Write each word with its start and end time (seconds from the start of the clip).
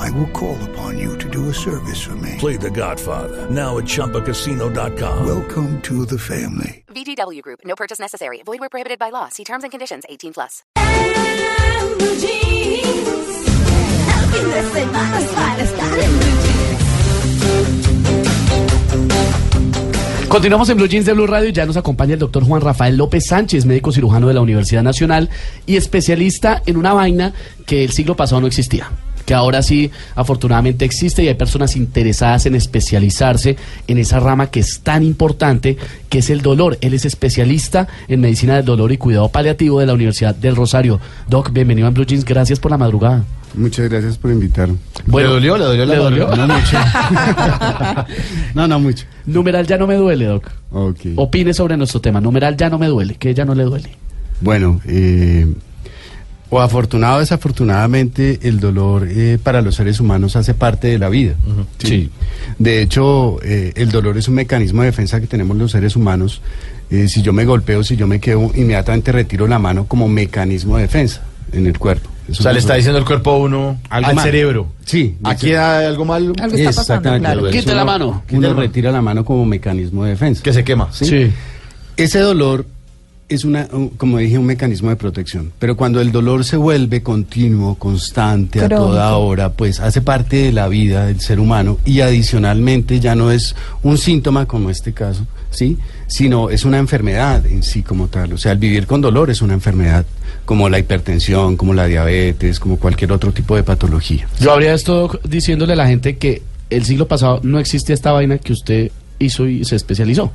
I 0.00 0.10
will 0.12 0.28
call 0.28 0.56
upon 0.70 0.98
you 0.98 1.16
to 1.18 1.28
do 1.28 1.50
a 1.50 1.54
service 1.54 2.00
for 2.00 2.16
me. 2.16 2.36
Play 2.38 2.56
The 2.56 2.70
Godfather 2.70 3.50
now 3.50 3.78
at 3.78 3.84
ChumbaCasino.com. 3.84 5.26
Welcome 5.26 5.80
to 5.82 6.06
the 6.06 6.18
family. 6.18 6.84
VGW 6.88 7.42
Group. 7.42 7.60
No 7.64 7.74
purchase 7.76 8.00
necessary. 8.00 8.42
Void 8.44 8.60
where 8.60 8.70
prohibited 8.70 8.98
by 8.98 9.10
law. 9.10 9.28
See 9.28 9.44
terms 9.44 9.62
and 9.62 9.70
conditions. 9.70 10.04
18 10.08 10.32
plus. 10.32 10.64
Continuamos 20.28 20.70
en 20.70 20.76
Blue 20.76 20.86
Jeans 20.86 21.04
de 21.04 21.12
Blue 21.12 21.26
Radio 21.26 21.48
y 21.48 21.52
ya 21.52 21.66
nos 21.66 21.76
acompaña 21.76 22.14
el 22.14 22.20
doctor 22.20 22.44
Juan 22.44 22.62
Rafael 22.62 22.96
López 22.96 23.26
Sánchez, 23.26 23.66
médico 23.66 23.92
cirujano 23.92 24.28
de 24.28 24.34
la 24.34 24.40
Universidad 24.40 24.82
Nacional 24.82 25.28
y 25.66 25.76
especialista 25.76 26.62
en 26.66 26.76
una 26.76 26.94
vaina 26.94 27.34
que 27.66 27.84
el 27.84 27.90
siglo 27.90 28.14
pasado 28.14 28.40
no 28.40 28.46
existía. 28.46 28.90
Que 29.30 29.34
ahora 29.34 29.62
sí, 29.62 29.92
afortunadamente 30.16 30.84
existe 30.84 31.22
y 31.22 31.28
hay 31.28 31.34
personas 31.34 31.76
interesadas 31.76 32.46
en 32.46 32.56
especializarse 32.56 33.56
en 33.86 33.98
esa 33.98 34.18
rama 34.18 34.48
que 34.48 34.58
es 34.58 34.80
tan 34.80 35.04
importante, 35.04 35.76
que 36.08 36.18
es 36.18 36.30
el 36.30 36.42
dolor. 36.42 36.78
Él 36.80 36.94
es 36.94 37.04
especialista 37.04 37.86
en 38.08 38.22
medicina 38.22 38.56
del 38.56 38.64
dolor 38.64 38.90
y 38.90 38.96
cuidado 38.96 39.28
paliativo 39.28 39.78
de 39.78 39.86
la 39.86 39.92
Universidad 39.92 40.34
del 40.34 40.56
Rosario. 40.56 40.98
Doc, 41.28 41.52
bienvenido 41.52 41.86
a 41.86 41.90
Blue 41.90 42.04
Jeans, 42.04 42.24
gracias 42.24 42.58
por 42.58 42.72
la 42.72 42.78
madrugada. 42.78 43.22
Muchas 43.54 43.88
gracias 43.88 44.18
por 44.18 44.32
invitarme. 44.32 44.78
Bueno, 45.06 45.28
¿Le 45.28 45.34
dolió? 45.34 45.56
¿Le 45.58 45.64
dolió 45.64 45.86
la 45.86 45.94
¿Le 45.94 46.00
dolió? 46.00 46.34
No 46.34 46.46
mucho. 46.48 46.76
no, 48.54 48.66
no 48.66 48.80
mucho. 48.80 49.06
Numeral 49.26 49.64
ya 49.64 49.78
no 49.78 49.86
me 49.86 49.94
duele, 49.94 50.24
Doc. 50.24 50.50
Opine 51.14 51.54
sobre 51.54 51.76
nuestro 51.76 52.00
tema. 52.00 52.20
Numeral 52.20 52.56
ya 52.56 52.68
no 52.68 52.80
me 52.80 52.88
duele, 52.88 53.14
que 53.14 53.32
ya 53.32 53.44
no 53.44 53.54
le 53.54 53.62
duele. 53.62 53.90
Bueno, 54.40 54.80
eh, 54.86 55.46
o 56.50 56.60
afortunado 56.60 57.16
o 57.16 57.20
desafortunadamente, 57.20 58.40
el 58.42 58.58
dolor 58.60 59.06
eh, 59.08 59.38
para 59.42 59.62
los 59.62 59.76
seres 59.76 60.00
humanos 60.00 60.34
hace 60.36 60.52
parte 60.54 60.88
de 60.88 60.98
la 60.98 61.08
vida. 61.08 61.34
Sí. 61.78 62.10
De 62.58 62.82
hecho, 62.82 63.38
eh, 63.42 63.72
el 63.76 63.90
dolor 63.90 64.18
es 64.18 64.26
un 64.28 64.34
mecanismo 64.34 64.82
de 64.82 64.86
defensa 64.86 65.20
que 65.20 65.26
tenemos 65.26 65.56
los 65.56 65.70
seres 65.72 65.94
humanos. 65.96 66.40
Eh, 66.90 67.06
si 67.08 67.22
yo 67.22 67.32
me 67.32 67.44
golpeo, 67.44 67.84
si 67.84 67.96
yo 67.96 68.06
me 68.08 68.18
quedo, 68.18 68.50
inmediatamente 68.56 69.12
retiro 69.12 69.46
la 69.46 69.58
mano 69.60 69.84
como 69.86 70.08
mecanismo 70.08 70.76
de 70.76 70.82
defensa 70.82 71.22
en 71.52 71.66
el 71.66 71.78
cuerpo. 71.78 72.10
Eso 72.28 72.40
O 72.40 72.42
sea, 72.42 72.52
le 72.52 72.58
es- 72.58 72.64
está 72.64 72.74
diciendo 72.74 72.98
el 72.98 73.04
cuerpo 73.04 73.30
a 73.32 73.38
uno 73.38 73.80
Algo 73.88 74.08
al 74.10 74.14
mal. 74.16 74.24
cerebro. 74.24 74.66
Sí. 74.84 75.16
Aquí 75.24 75.52
hay 75.54 75.86
algo 75.86 76.04
mal 76.04 76.32
Algo 76.40 76.56
está 76.56 76.72
pasando, 76.72 77.16
claro. 77.18 77.48
Quite 77.50 77.74
la 77.74 77.84
mano. 77.84 78.06
Uno 78.08 78.22
Quite 78.26 78.40
la 78.42 78.48
mano. 78.48 78.60
retira 78.60 78.90
la 78.92 79.02
mano 79.02 79.24
como 79.24 79.44
mecanismo 79.44 80.04
de 80.04 80.10
defensa. 80.10 80.42
que 80.42 80.52
se 80.52 80.64
quema. 80.64 80.88
¿sí? 80.92 81.30
Ese 81.96 82.18
dolor 82.20 82.66
es 83.30 83.44
una, 83.44 83.66
un- 83.72 83.88
como 83.90 84.18
dije, 84.18 84.36
un 84.36 84.44
mecanismo 84.44 84.90
de 84.90 84.96
protección. 84.96 85.52
Pero 85.58 85.76
cuando 85.76 86.00
el 86.00 86.12
dolor 86.12 86.44
se 86.44 86.56
vuelve 86.56 87.02
continuo, 87.02 87.76
constante, 87.76 88.60
a 88.60 88.68
toda 88.68 89.16
hora, 89.16 89.52
pues 89.52 89.80
hace 89.80 90.02
parte 90.02 90.36
de 90.36 90.52
la 90.52 90.68
vida 90.68 91.06
del 91.06 91.20
ser 91.20 91.40
humano 91.40 91.78
y 91.86 92.00
adicionalmente 92.00 93.00
ya 93.00 93.14
no 93.14 93.30
es 93.30 93.54
un 93.82 93.96
síntoma 93.98 94.46
como 94.46 94.68
este 94.68 94.92
caso, 94.92 95.26
¿sí? 95.50 95.78
Sino 96.06 96.50
es 96.50 96.64
una 96.64 96.78
enfermedad 96.78 97.46
en 97.46 97.62
sí 97.62 97.82
como 97.82 98.08
tal. 98.08 98.32
O 98.32 98.38
sea, 98.38 98.52
el 98.52 98.58
vivir 98.58 98.86
con 98.86 99.00
dolor 99.00 99.30
es 99.30 99.42
una 99.42 99.54
enfermedad, 99.54 100.04
como 100.44 100.68
la 100.68 100.78
hipertensión, 100.78 101.56
como 101.56 101.72
la 101.72 101.86
diabetes, 101.86 102.58
como 102.58 102.76
cualquier 102.78 103.12
otro 103.12 103.32
tipo 103.32 103.54
de 103.56 103.62
patología. 103.62 104.26
Yo 104.40 104.52
habría 104.52 104.74
esto 104.74 105.18
diciéndole 105.28 105.74
a 105.74 105.76
la 105.76 105.86
gente 105.86 106.16
que 106.18 106.42
el 106.68 106.84
siglo 106.84 107.06
pasado 107.06 107.40
no 107.44 107.58
existía 107.58 107.94
esta 107.94 108.12
vaina 108.12 108.38
que 108.38 108.52
usted 108.52 108.90
hizo 109.18 109.46
y 109.46 109.64
se 109.64 109.76
especializó. 109.76 110.30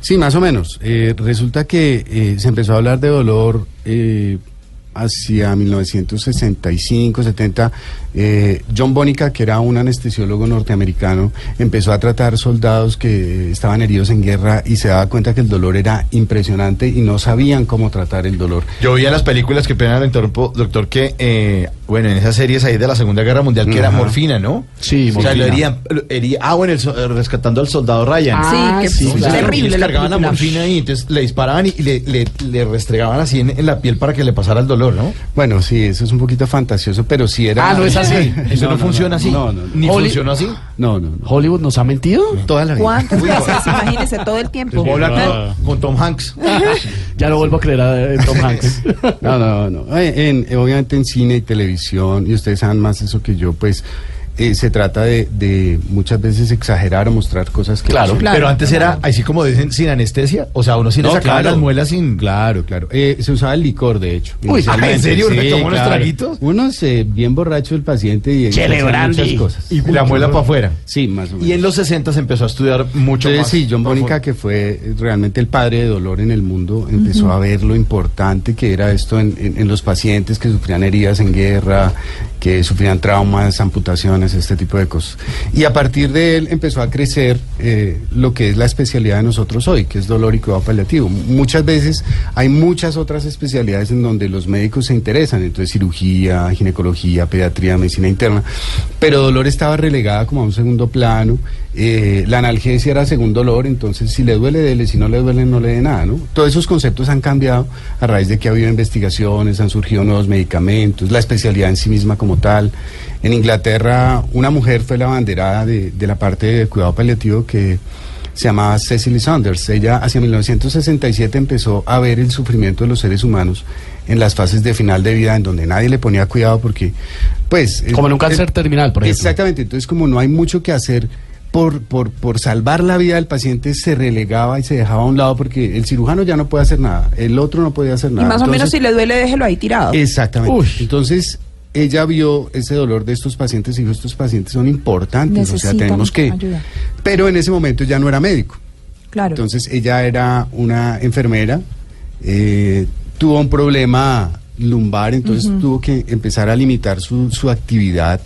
Sí, 0.00 0.16
más 0.18 0.34
o 0.34 0.40
menos. 0.40 0.78
Eh, 0.82 1.14
resulta 1.16 1.64
que 1.64 2.04
eh, 2.08 2.36
se 2.38 2.48
empezó 2.48 2.74
a 2.74 2.76
hablar 2.76 3.00
de 3.00 3.08
dolor 3.08 3.66
eh, 3.84 4.38
hacia 4.94 5.54
1965, 5.56 7.22
70. 7.22 7.72
Eh, 8.14 8.62
John 8.76 8.94
Bonica, 8.94 9.32
que 9.32 9.42
era 9.42 9.60
un 9.60 9.76
anestesiólogo 9.76 10.46
norteamericano, 10.46 11.32
empezó 11.58 11.92
a 11.92 11.98
tratar 11.98 12.36
soldados 12.38 12.96
que 12.96 13.50
estaban 13.50 13.82
heridos 13.82 14.10
en 14.10 14.22
guerra 14.22 14.62
y 14.66 14.76
se 14.76 14.88
daba 14.88 15.06
cuenta 15.06 15.34
que 15.34 15.40
el 15.40 15.48
dolor 15.48 15.76
era 15.76 16.06
impresionante 16.10 16.88
y 16.88 17.00
no 17.00 17.18
sabían 17.18 17.64
cómo 17.64 17.90
tratar 17.90 18.26
el 18.26 18.38
dolor. 18.38 18.64
Yo 18.80 18.94
vi 18.94 19.06
en 19.06 19.12
las 19.12 19.22
películas 19.22 19.66
que 19.66 19.74
pena 19.74 20.04
interrumpo, 20.04 20.52
doctor, 20.54 20.88
que, 20.88 21.14
eh, 21.18 21.68
bueno, 21.86 22.08
en 22.08 22.16
esas 22.16 22.34
series 22.36 22.64
ahí 22.64 22.76
de 22.78 22.86
la 22.86 22.94
Segunda 22.96 23.22
Guerra 23.22 23.42
Mundial, 23.42 23.68
que 23.68 23.78
era 23.78 23.90
morfina, 23.90 24.38
¿no? 24.38 24.64
Sí, 24.80 25.10
O 25.10 25.20
sea, 25.20 25.30
morfina. 25.30 25.34
lo 25.46 25.52
herían, 25.52 25.78
lo 25.90 26.02
hería- 26.08 26.38
ah, 26.40 26.54
bueno, 26.54 26.72
el 26.72 26.80
eh, 26.80 27.08
rescatando 27.08 27.60
al 27.60 27.68
soldado 27.68 28.04
Ryan. 28.04 28.38
Ah, 28.42 28.78
sí, 28.80 28.82
que 28.82 28.88
sí, 28.88 29.12
claro. 29.18 29.34
terrible 29.34 29.78
la 29.78 29.86
cargaban 29.86 30.10
la 30.10 30.18
morfina 30.18 30.62
ahí, 30.62 30.78
entonces 30.78 31.06
le 31.10 31.20
disparaban 31.20 31.66
y 31.66 31.72
le, 31.82 32.00
le, 32.00 32.24
le 32.50 32.64
restregaban 32.64 33.20
así 33.20 33.40
en, 33.40 33.50
en 33.50 33.66
la 33.66 33.78
piel 33.80 33.96
para 33.98 34.12
que 34.12 34.24
le 34.24 34.32
pasara 34.32 34.60
el 34.60 34.66
dolor, 34.66 34.94
¿no? 34.94 35.12
Bueno, 35.34 35.60
sí, 35.62 35.82
eso 35.84 36.04
es 36.04 36.12
un 36.12 36.18
poquito 36.18 36.46
fantasioso, 36.46 37.04
pero 37.04 37.28
sí 37.28 37.46
era... 37.48 37.70
Ah, 37.70 37.74
no 37.74 37.84
es 37.84 37.96
así. 38.02 38.34
Eso 38.50 38.70
no, 38.70 38.78
funciona 38.78 39.16
así. 39.16 39.30
No, 39.30 39.52
no, 39.52 39.62
no. 39.62 39.74
Ni 39.74 39.88
funcionó 39.88 40.32
así. 40.32 40.48
No, 40.76 41.00
no. 41.00 41.12
¿Hollywood 41.24 41.60
nos 41.60 41.78
ha 41.78 41.84
mentido? 41.84 42.22
Toda 42.46 42.64
la 42.64 42.74
vida. 42.74 42.82
¿Cuántas 42.84 43.22
veces? 43.22 43.66
Imagínese 43.66 44.18
todo 44.18 44.38
el 44.38 44.50
tiempo. 44.50 44.84
Voy 44.84 44.90
a 44.90 45.06
hablar 45.06 45.54
con, 45.64 45.80
Tom 45.80 45.96
Hanks. 46.00 46.34
Ya 47.16 47.28
no 47.28 47.36
vuelvo 47.36 47.56
a 47.56 47.60
creer 47.60 47.80
a 47.80 48.14
eh, 48.14 48.18
Tom 48.26 48.36
Hanks. 48.42 48.82
No, 49.20 49.38
no, 49.38 49.70
no. 49.70 49.96
En- 49.96 50.46
eh, 50.48 50.56
obviamente 50.56 50.96
en 50.96 51.04
cine 51.04 51.36
y 51.36 51.40
televisión, 51.42 52.26
y 52.28 52.34
ustedes 52.34 52.60
saben 52.60 52.80
más 52.80 53.00
eso 53.02 53.22
que 53.22 53.36
yo, 53.36 53.52
pues 53.52 53.84
eh, 54.38 54.54
se 54.54 54.70
trata 54.70 55.02
de, 55.02 55.28
de 55.30 55.78
muchas 55.90 56.20
veces 56.20 56.50
exagerar 56.50 57.08
o 57.08 57.12
mostrar 57.12 57.50
cosas 57.50 57.82
que... 57.82 57.88
Claro. 57.90 58.06
no 58.08 58.12
son. 58.14 58.18
Claro. 58.20 58.36
Pero 58.36 58.48
antes 58.48 58.72
era 58.72 58.98
así 59.02 59.22
como 59.22 59.44
dicen, 59.44 59.72
sin 59.72 59.88
anestesia. 59.88 60.48
O 60.52 60.62
sea, 60.62 60.76
uno 60.78 60.90
sí 60.90 61.02
le 61.02 61.08
No, 61.08 61.14
sacaba 61.14 61.40
claro. 61.40 61.50
las 61.50 61.58
muelas 61.58 61.88
sin. 61.88 62.16
Claro, 62.16 62.64
claro. 62.64 62.88
Eh, 62.90 63.18
se 63.20 63.32
usaba 63.32 63.54
el 63.54 63.62
licor, 63.62 63.98
de 63.98 64.16
hecho. 64.16 64.34
Uy. 64.46 64.64
¿en 64.82 65.00
serio? 65.00 65.28
¿Le 65.30 65.50
tomó 65.50 65.66
unos 65.66 65.84
traguitos? 65.84 66.38
Unos 66.40 66.82
eh, 66.82 67.04
bien 67.06 67.34
borracho 67.34 67.74
el 67.74 67.82
paciente 67.82 68.32
y 68.32 68.50
brandy. 68.82 69.18
muchas 69.22 69.38
cosas. 69.38 69.72
Y 69.72 69.80
la 69.82 70.04
muela 70.04 70.28
para 70.28 70.40
afuera. 70.40 70.72
Sí, 70.84 71.08
más 71.08 71.30
o 71.30 71.34
menos. 71.34 71.48
Y 71.48 71.52
en 71.52 71.62
los 71.62 71.74
60 71.74 72.12
se 72.12 72.18
empezó 72.18 72.44
a 72.44 72.46
estudiar 72.46 72.86
mucho 72.94 73.28
Entonces, 73.28 73.38
más. 73.38 73.62
sí, 73.62 73.68
John 73.70 73.82
Bonica, 73.82 74.20
que 74.20 74.34
fue 74.34 74.80
realmente 74.98 75.40
el 75.40 75.46
padre 75.46 75.82
de 75.82 75.86
dolor 75.88 76.20
en 76.20 76.30
el 76.30 76.42
mundo, 76.42 76.86
empezó 76.90 77.30
a 77.32 77.38
ver 77.38 77.62
lo 77.62 77.74
importante 77.76 78.54
que 78.54 78.72
era 78.72 78.90
esto 78.92 79.18
en, 79.20 79.34
en- 79.38 79.58
en 79.58 79.68
los 79.68 79.82
pacientes 79.82 80.38
que 80.38 80.48
sufrían 80.48 80.82
heridas 80.82 81.20
en 81.20 81.32
guerra, 81.32 81.92
que 82.40 82.64
sufrían 82.64 82.98
traumas, 82.98 83.60
amputaciones, 83.60 84.31
este 84.38 84.56
tipo 84.56 84.78
de 84.78 84.86
cosas. 84.86 85.18
Y 85.52 85.64
a 85.64 85.72
partir 85.72 86.12
de 86.12 86.36
él 86.36 86.48
empezó 86.50 86.82
a 86.82 86.90
crecer 86.90 87.38
eh, 87.58 88.00
lo 88.14 88.34
que 88.34 88.50
es 88.50 88.56
la 88.56 88.64
especialidad 88.64 89.18
de 89.18 89.22
nosotros 89.24 89.68
hoy, 89.68 89.84
que 89.84 89.98
es 89.98 90.06
dolor 90.06 90.34
y 90.34 90.38
cuidado 90.38 90.62
paliativo. 90.62 91.08
Muchas 91.08 91.64
veces 91.64 92.04
hay 92.34 92.48
muchas 92.48 92.96
otras 92.96 93.24
especialidades 93.24 93.90
en 93.90 94.02
donde 94.02 94.28
los 94.28 94.46
médicos 94.46 94.86
se 94.86 94.94
interesan, 94.94 95.42
entonces 95.42 95.72
cirugía, 95.72 96.50
ginecología, 96.50 97.26
pediatría, 97.26 97.76
medicina 97.78 98.08
interna, 98.08 98.42
pero 98.98 99.20
dolor 99.20 99.46
estaba 99.46 99.76
relegada 99.76 100.26
como 100.26 100.42
a 100.42 100.44
un 100.44 100.52
segundo 100.52 100.88
plano. 100.88 101.38
eh, 101.74 102.24
la 102.28 102.38
analgesia 102.38 102.92
era 102.92 103.06
segundo 103.06 103.40
dolor, 103.40 103.66
entonces 103.66 104.12
si 104.12 104.22
le 104.24 104.34
duele, 104.34 104.58
dele, 104.58 104.86
si 104.86 104.98
no 104.98 105.08
le 105.08 105.18
duele, 105.18 105.46
no 105.46 105.58
le 105.58 105.68
dé 105.68 105.80
nada, 105.80 106.04
¿no? 106.04 106.20
Todos 106.34 106.50
esos 106.50 106.66
conceptos 106.66 107.08
han 107.08 107.20
cambiado 107.20 107.66
a 108.00 108.06
raíz 108.06 108.28
de 108.28 108.38
que 108.38 108.48
ha 108.48 108.50
habido 108.50 108.68
investigaciones, 108.68 109.58
han 109.60 109.70
surgido 109.70 110.04
nuevos 110.04 110.28
medicamentos, 110.28 111.10
la 111.10 111.18
especialidad 111.18 111.70
en 111.70 111.76
sí 111.76 111.88
misma 111.88 112.16
como 112.16 112.36
tal. 112.36 112.72
En 113.22 113.32
Inglaterra, 113.32 114.22
una 114.32 114.50
mujer 114.50 114.80
fue 114.82 114.98
la 114.98 115.06
banderada 115.06 115.64
de, 115.66 115.90
de 115.92 116.06
la 116.06 116.16
parte 116.16 116.46
de 116.46 116.66
cuidado 116.66 116.94
paliativo 116.94 117.46
que 117.46 117.78
se 118.34 118.44
llamaba 118.44 118.78
Cecily 118.78 119.20
Saunders. 119.20 119.68
Ella 119.68 119.98
hacia 119.98 120.20
1967 120.20 121.38
empezó 121.38 121.84
a 121.86 121.98
ver 122.00 122.18
el 122.18 122.30
sufrimiento 122.30 122.84
de 122.84 122.88
los 122.88 123.00
seres 123.00 123.22
humanos 123.24 123.64
en 124.08 124.18
las 124.18 124.34
fases 124.34 124.62
de 124.64 124.74
final 124.74 125.02
de 125.02 125.14
vida 125.14 125.36
en 125.36 125.42
donde 125.44 125.66
nadie 125.66 125.88
le 125.88 125.98
ponía 125.98 126.26
cuidado 126.26 126.58
porque, 126.58 126.92
pues... 127.48 127.84
Como 127.94 128.08
en 128.08 128.14
un 128.14 128.16
es- 128.18 128.28
cáncer 128.28 128.50
terminal, 128.50 128.92
por 128.92 129.04
ejemplo. 129.04 129.18
Exactamente, 129.20 129.62
entonces 129.62 129.86
como 129.86 130.08
no 130.08 130.18
hay 130.18 130.28
mucho 130.28 130.62
que 130.62 130.72
hacer 130.72 131.08
por, 131.52 131.82
por, 131.82 132.10
por 132.10 132.40
salvar 132.40 132.82
la 132.82 132.96
vida 132.96 133.16
del 133.16 133.26
paciente, 133.26 133.74
se 133.74 133.94
relegaba 133.94 134.58
y 134.58 134.62
se 134.64 134.74
dejaba 134.74 135.02
a 135.02 135.06
un 135.06 135.18
lado 135.18 135.36
porque 135.36 135.76
el 135.76 135.84
cirujano 135.84 136.22
ya 136.22 136.36
no 136.36 136.48
puede 136.48 136.62
hacer 136.62 136.80
nada, 136.80 137.10
el 137.18 137.38
otro 137.38 137.60
no 137.62 137.72
puede 137.72 137.92
hacer 137.92 138.10
Y 138.10 138.14
nada. 138.14 138.26
más 138.28 138.42
o 138.42 138.46
menos 138.46 138.70
si 138.70 138.80
le 138.80 138.90
duele, 138.90 139.14
déjelo 139.14 139.44
ahí 139.44 139.56
tirado. 139.56 139.92
Exactamente. 139.92 140.56
Uy. 140.56 140.66
Entonces, 140.80 141.38
ella 141.74 142.04
vio 142.04 142.50
ese 142.52 142.74
dolor 142.74 143.04
de 143.04 143.12
estos 143.12 143.36
pacientes 143.36 143.78
y 143.78 143.82
dijo, 143.82 143.92
estos 143.92 144.14
pacientes 144.14 144.52
son 144.52 144.68
importantes, 144.68 145.50
o 145.52 145.58
sea, 145.58 145.72
tenemos 145.72 146.10
que... 146.10 146.30
ayuda. 146.30 146.62
Pero 147.02 147.28
en 147.28 147.36
ese 147.36 147.50
momento 147.50 147.84
ya 147.84 147.98
no 147.98 148.08
era 148.08 148.20
médico. 148.20 148.58
Claro. 149.10 149.34
Entonces, 149.34 149.68
ella 149.70 150.04
era 150.04 150.48
una 150.52 150.98
enfermera, 151.00 151.60
eh, 152.22 152.86
tuvo 153.18 153.40
un 153.40 153.48
problema 153.48 154.30
lumbar, 154.58 155.14
entonces 155.14 155.50
tuvo 155.60 155.80
que 155.80 156.04
empezar 156.08 156.48
a 156.48 156.56
limitar 156.56 157.00
su, 157.00 157.30
su 157.30 157.50
actividad. 157.50 158.20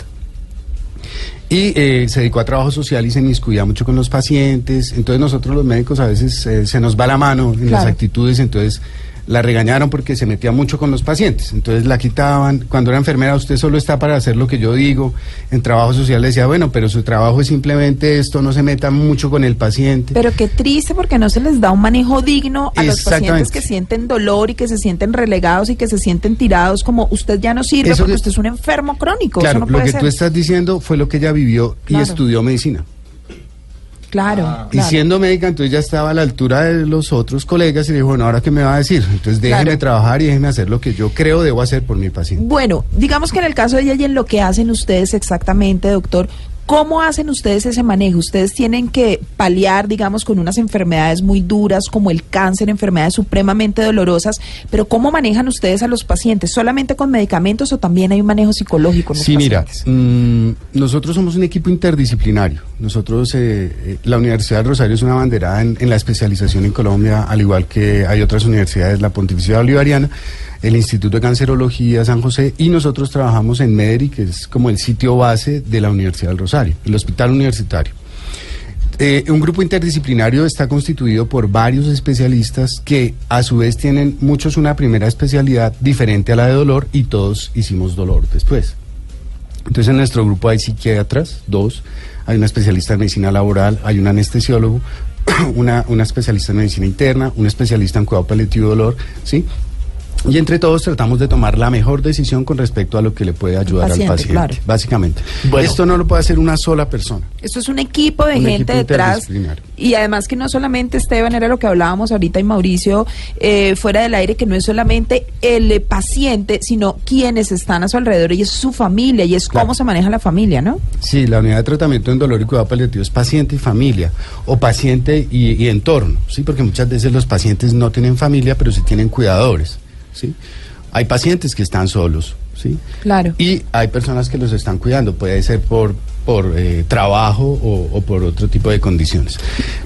Y 1.48 1.72
eh, 1.76 2.06
se 2.08 2.20
dedicó 2.20 2.40
a 2.40 2.44
trabajo 2.44 2.72
social 2.72 3.06
y 3.06 3.10
se 3.12 3.20
inmiscuía 3.20 3.64
mucho 3.64 3.84
con 3.84 3.94
los 3.94 4.08
pacientes. 4.08 4.92
Entonces 4.92 5.20
nosotros 5.20 5.54
los 5.54 5.64
médicos 5.64 6.00
a 6.00 6.06
veces 6.06 6.44
eh, 6.46 6.66
se 6.66 6.80
nos 6.80 6.98
va 6.98 7.06
la 7.06 7.16
mano 7.16 7.52
en 7.52 7.70
las 7.70 7.86
actitudes, 7.86 8.40
entonces 8.40 8.82
la 9.26 9.42
regañaron 9.42 9.90
porque 9.90 10.14
se 10.16 10.24
metía 10.26 10.52
mucho 10.52 10.78
con 10.78 10.90
los 10.90 11.02
pacientes. 11.02 11.52
Entonces 11.52 11.84
la 11.86 11.98
quitaban. 11.98 12.64
Cuando 12.68 12.90
era 12.90 12.98
enfermera, 12.98 13.34
usted 13.34 13.56
solo 13.56 13.76
está 13.78 13.98
para 13.98 14.16
hacer 14.16 14.36
lo 14.36 14.46
que 14.46 14.58
yo 14.58 14.72
digo. 14.74 15.12
En 15.50 15.62
trabajo 15.62 15.92
social 15.94 16.20
le 16.22 16.28
decía, 16.28 16.46
bueno, 16.46 16.70
pero 16.70 16.88
su 16.88 17.02
trabajo 17.02 17.40
es 17.40 17.48
simplemente 17.48 18.18
esto, 18.18 18.40
no 18.42 18.52
se 18.52 18.62
meta 18.62 18.90
mucho 18.90 19.28
con 19.30 19.42
el 19.44 19.56
paciente. 19.56 20.14
Pero 20.14 20.30
qué 20.32 20.48
triste 20.48 20.94
porque 20.94 21.18
no 21.18 21.28
se 21.30 21.40
les 21.40 21.60
da 21.60 21.70
un 21.72 21.80
manejo 21.80 22.22
digno 22.22 22.72
a 22.76 22.82
los 22.84 23.02
pacientes 23.02 23.50
que 23.50 23.60
sienten 23.62 24.06
dolor 24.08 24.50
y 24.50 24.54
que 24.54 24.68
se 24.68 24.78
sienten 24.78 25.12
relegados 25.12 25.70
y 25.70 25.76
que 25.76 25.88
se 25.88 25.98
sienten 25.98 26.36
tirados 26.36 26.84
como 26.84 27.08
usted 27.10 27.40
ya 27.40 27.52
no 27.54 27.64
sirve 27.64 27.90
Eso 27.90 28.04
porque 28.04 28.12
que- 28.12 28.16
usted 28.16 28.30
es 28.30 28.38
un 28.38 28.46
enfermo 28.46 28.96
crónico. 28.96 29.40
claro, 29.40 29.58
Eso 29.58 29.66
no 29.66 29.66
lo 29.66 29.72
puede 29.78 29.86
que 29.86 29.92
ser. 29.92 30.00
tú 30.00 30.06
estás 30.06 30.32
diciendo 30.32 30.80
fue 30.80 30.96
lo 30.96 31.08
que 31.08 31.16
ella 31.16 31.32
vivió 31.32 31.76
y 31.86 31.88
Claro. 31.88 32.04
estudió 32.04 32.42
medicina. 32.42 32.84
Claro, 34.10 34.44
Ah. 34.46 34.66
Y 34.68 34.72
claro. 34.72 34.88
siendo 34.88 35.18
médica, 35.18 35.48
entonces 35.48 35.72
ya 35.72 35.78
estaba 35.80 36.10
a 36.10 36.14
la 36.14 36.22
altura 36.22 36.62
de 36.64 36.86
los 36.86 37.12
otros 37.12 37.44
colegas 37.44 37.88
y 37.88 37.92
le 37.92 37.96
dijo, 37.96 38.08
bueno, 38.08 38.24
¿ahora 38.24 38.40
qué 38.40 38.50
me 38.50 38.62
va 38.62 38.74
a 38.74 38.78
decir? 38.78 39.04
Entonces 39.10 39.40
déjeme 39.40 39.62
Claro. 39.64 39.78
trabajar 39.78 40.22
y 40.22 40.26
déjeme 40.26 40.48
hacer 40.48 40.70
lo 40.70 40.80
que 40.80 40.94
yo 40.94 41.10
creo 41.10 41.42
debo 41.42 41.60
hacer 41.62 41.82
por 41.82 41.96
mi 41.96 42.10
paciente. 42.10 42.44
Bueno, 42.46 42.84
digamos 42.92 43.32
que 43.32 43.38
en 43.40 43.44
el 43.46 43.54
caso 43.54 43.76
de 43.76 43.82
ella 43.82 43.94
y 43.94 44.04
en 44.04 44.14
lo 44.14 44.24
que 44.24 44.40
hacen 44.40 44.70
ustedes 44.70 45.12
exactamente, 45.14 45.88
doctor, 45.88 46.28
¿cómo 46.66 47.00
hacen 47.00 47.30
ustedes 47.30 47.64
ese 47.66 47.82
manejo? 47.82 48.18
Ustedes 48.18 48.52
tienen 48.52 48.88
que 48.88 49.20
paliar, 49.36 49.88
digamos, 49.88 50.24
con 50.24 50.38
unas 50.38 50.58
enfermedades 50.58 51.22
muy 51.22 51.40
duras 51.40 51.84
como 51.90 52.10
el 52.10 52.24
cáncer, 52.24 52.68
enfermedades 52.68 53.14
supremamente 53.14 53.82
dolorosas, 53.82 54.40
pero 54.70 54.86
¿cómo 54.86 55.10
manejan 55.10 55.48
ustedes 55.48 55.82
a 55.82 55.88
los 55.88 56.04
pacientes? 56.04 56.52
¿Solamente 56.52 56.96
con 56.96 57.10
medicamentos 57.10 57.72
o 57.72 57.78
también 57.78 58.12
hay 58.12 58.20
un 58.20 58.26
manejo 58.26 58.52
psicológico 58.52 59.12
en 59.12 59.18
los 59.18 59.24
Sí, 59.26 59.36
mira, 59.36 59.64
pacientes? 59.64 59.84
mm, 59.86 60.78
nosotros 60.78 61.14
somos 61.14 61.36
un 61.36 61.44
equipo 61.44 61.70
interdisciplinario. 61.70 62.60
Nosotros, 62.78 63.34
eh, 63.34 63.72
eh, 63.84 63.98
la 64.04 64.18
Universidad 64.18 64.58
del 64.60 64.68
Rosario 64.68 64.94
es 64.94 65.02
una 65.02 65.14
banderada 65.14 65.62
en, 65.62 65.76
en 65.80 65.88
la 65.88 65.96
especialización 65.96 66.64
en 66.64 66.72
Colombia, 66.72 67.22
al 67.22 67.40
igual 67.40 67.66
que 67.66 68.06
hay 68.06 68.20
otras 68.20 68.44
universidades, 68.44 69.00
la 69.00 69.10
Pontificia 69.10 69.56
Bolivariana, 69.58 70.10
el 70.62 70.76
Instituto 70.76 71.16
de 71.16 71.20
Cancerología 71.20 72.04
San 72.04 72.22
José, 72.22 72.54
y 72.58 72.68
nosotros 72.68 73.10
trabajamos 73.10 73.60
en 73.60 73.74
MEDERI, 73.74 74.08
que 74.08 74.22
es 74.22 74.46
como 74.46 74.70
el 74.70 74.78
sitio 74.78 75.16
base 75.16 75.60
de 75.60 75.80
la 75.80 75.90
Universidad 75.90 76.30
del 76.30 76.38
Rosario, 76.38 76.74
el 76.84 76.94
hospital 76.94 77.30
universitario. 77.30 77.94
Eh, 78.98 79.24
un 79.28 79.40
grupo 79.40 79.60
interdisciplinario 79.60 80.46
está 80.46 80.68
constituido 80.68 81.26
por 81.26 81.48
varios 81.48 81.86
especialistas 81.86 82.80
que 82.82 83.14
a 83.28 83.42
su 83.42 83.58
vez 83.58 83.76
tienen 83.76 84.16
muchos 84.22 84.56
una 84.56 84.74
primera 84.74 85.06
especialidad 85.06 85.74
diferente 85.80 86.32
a 86.32 86.36
la 86.36 86.46
de 86.46 86.54
dolor 86.54 86.88
y 86.92 87.04
todos 87.04 87.50
hicimos 87.54 87.94
dolor 87.94 88.26
después. 88.32 88.74
Entonces 89.66 89.88
en 89.88 89.98
nuestro 89.98 90.24
grupo 90.24 90.48
hay 90.48 90.58
psiquiatras, 90.58 91.42
dos, 91.46 91.82
hay 92.24 92.38
una 92.38 92.46
especialista 92.46 92.94
en 92.94 93.00
medicina 93.00 93.30
laboral, 93.30 93.78
hay 93.84 93.98
un 93.98 94.06
anestesiólogo, 94.06 94.80
una, 95.54 95.84
una 95.88 96.02
especialista 96.04 96.52
en 96.52 96.58
medicina 96.58 96.86
interna, 96.86 97.32
un 97.36 97.46
especialista 97.46 97.98
en 97.98 98.06
cuidado 98.06 98.26
paliativo 98.26 98.70
dolor, 98.70 98.96
¿sí? 99.24 99.44
Y 100.28 100.38
entre 100.38 100.58
todos 100.58 100.82
tratamos 100.82 101.18
de 101.20 101.28
tomar 101.28 101.56
la 101.56 101.70
mejor 101.70 102.02
decisión 102.02 102.44
con 102.44 102.58
respecto 102.58 102.98
a 102.98 103.02
lo 103.02 103.14
que 103.14 103.24
le 103.24 103.32
puede 103.32 103.56
ayudar 103.56 103.88
paciente, 103.90 104.04
al 104.10 104.16
paciente, 104.16 104.32
claro. 104.32 104.54
básicamente. 104.66 105.22
Bueno. 105.44 105.68
Esto 105.68 105.86
no 105.86 105.96
lo 105.96 106.06
puede 106.06 106.20
hacer 106.20 106.38
una 106.38 106.56
sola 106.56 106.88
persona. 106.88 107.26
Esto 107.40 107.60
es 107.60 107.68
un 107.68 107.78
equipo 107.78 108.24
de 108.26 108.36
Un 108.36 108.44
gente 108.46 108.72
equipo 108.72 108.78
detrás. 108.92 109.28
Y 109.76 109.94
además 109.94 110.26
que 110.26 110.34
no 110.36 110.48
solamente 110.48 110.96
Esteban 110.96 111.34
era 111.34 111.46
lo 111.48 111.58
que 111.58 111.66
hablábamos 111.66 112.10
ahorita 112.10 112.40
y 112.40 112.44
Mauricio 112.44 113.06
eh, 113.38 113.76
fuera 113.76 114.02
del 114.02 114.14
aire, 114.14 114.34
que 114.34 114.46
no 114.46 114.54
es 114.56 114.64
solamente 114.64 115.26
el 115.42 115.80
paciente, 115.82 116.58
sino 116.62 116.96
quienes 117.04 117.52
están 117.52 117.84
a 117.84 117.88
su 117.88 117.96
alrededor 117.96 118.32
y 118.32 118.42
es 118.42 118.50
su 118.50 118.72
familia 118.72 119.24
y 119.24 119.34
es 119.34 119.48
Claro. 119.48 119.66
cómo 119.66 119.74
se 119.74 119.84
maneja 119.84 120.10
la 120.10 120.18
familia, 120.18 120.60
¿no? 120.60 120.80
Sí, 121.00 121.26
la 121.26 121.38
unidad 121.38 121.58
de 121.58 121.62
tratamiento 121.62 122.10
en 122.10 122.18
dolor 122.18 122.40
y 122.40 122.44
cuidado 122.46 122.66
paliativo 122.66 123.02
es 123.02 123.10
paciente 123.10 123.54
y 123.54 123.58
familia, 123.58 124.10
o 124.46 124.56
paciente 124.58 125.28
y, 125.30 125.52
y 125.62 125.68
entorno, 125.68 126.18
¿sí? 126.28 126.42
Porque 126.42 126.62
muchas 126.64 126.88
veces 126.88 127.12
los 127.12 127.26
pacientes 127.26 127.72
no 127.74 127.90
tienen 127.92 128.16
familia, 128.16 128.56
pero 128.56 128.72
sí 128.72 128.80
tienen 128.82 129.08
cuidadores, 129.08 129.78
¿sí? 130.16 130.34
Hay 130.92 131.04
pacientes 131.04 131.54
que 131.54 131.62
están 131.62 131.88
solos, 131.88 132.36
¿sí? 132.54 132.78
Claro. 133.00 133.34
Y 133.38 133.62
hay 133.72 133.88
personas 133.88 134.28
que 134.28 134.38
los 134.38 134.52
están 134.52 134.78
cuidando, 134.78 135.14
puede 135.14 135.42
ser 135.42 135.60
por, 135.60 135.94
por 136.24 136.54
eh, 136.56 136.84
trabajo 136.88 137.44
o, 137.44 137.90
o 137.92 138.00
por 138.00 138.22
otro 138.22 138.48
tipo 138.48 138.70
de 138.70 138.80
condiciones. 138.80 139.38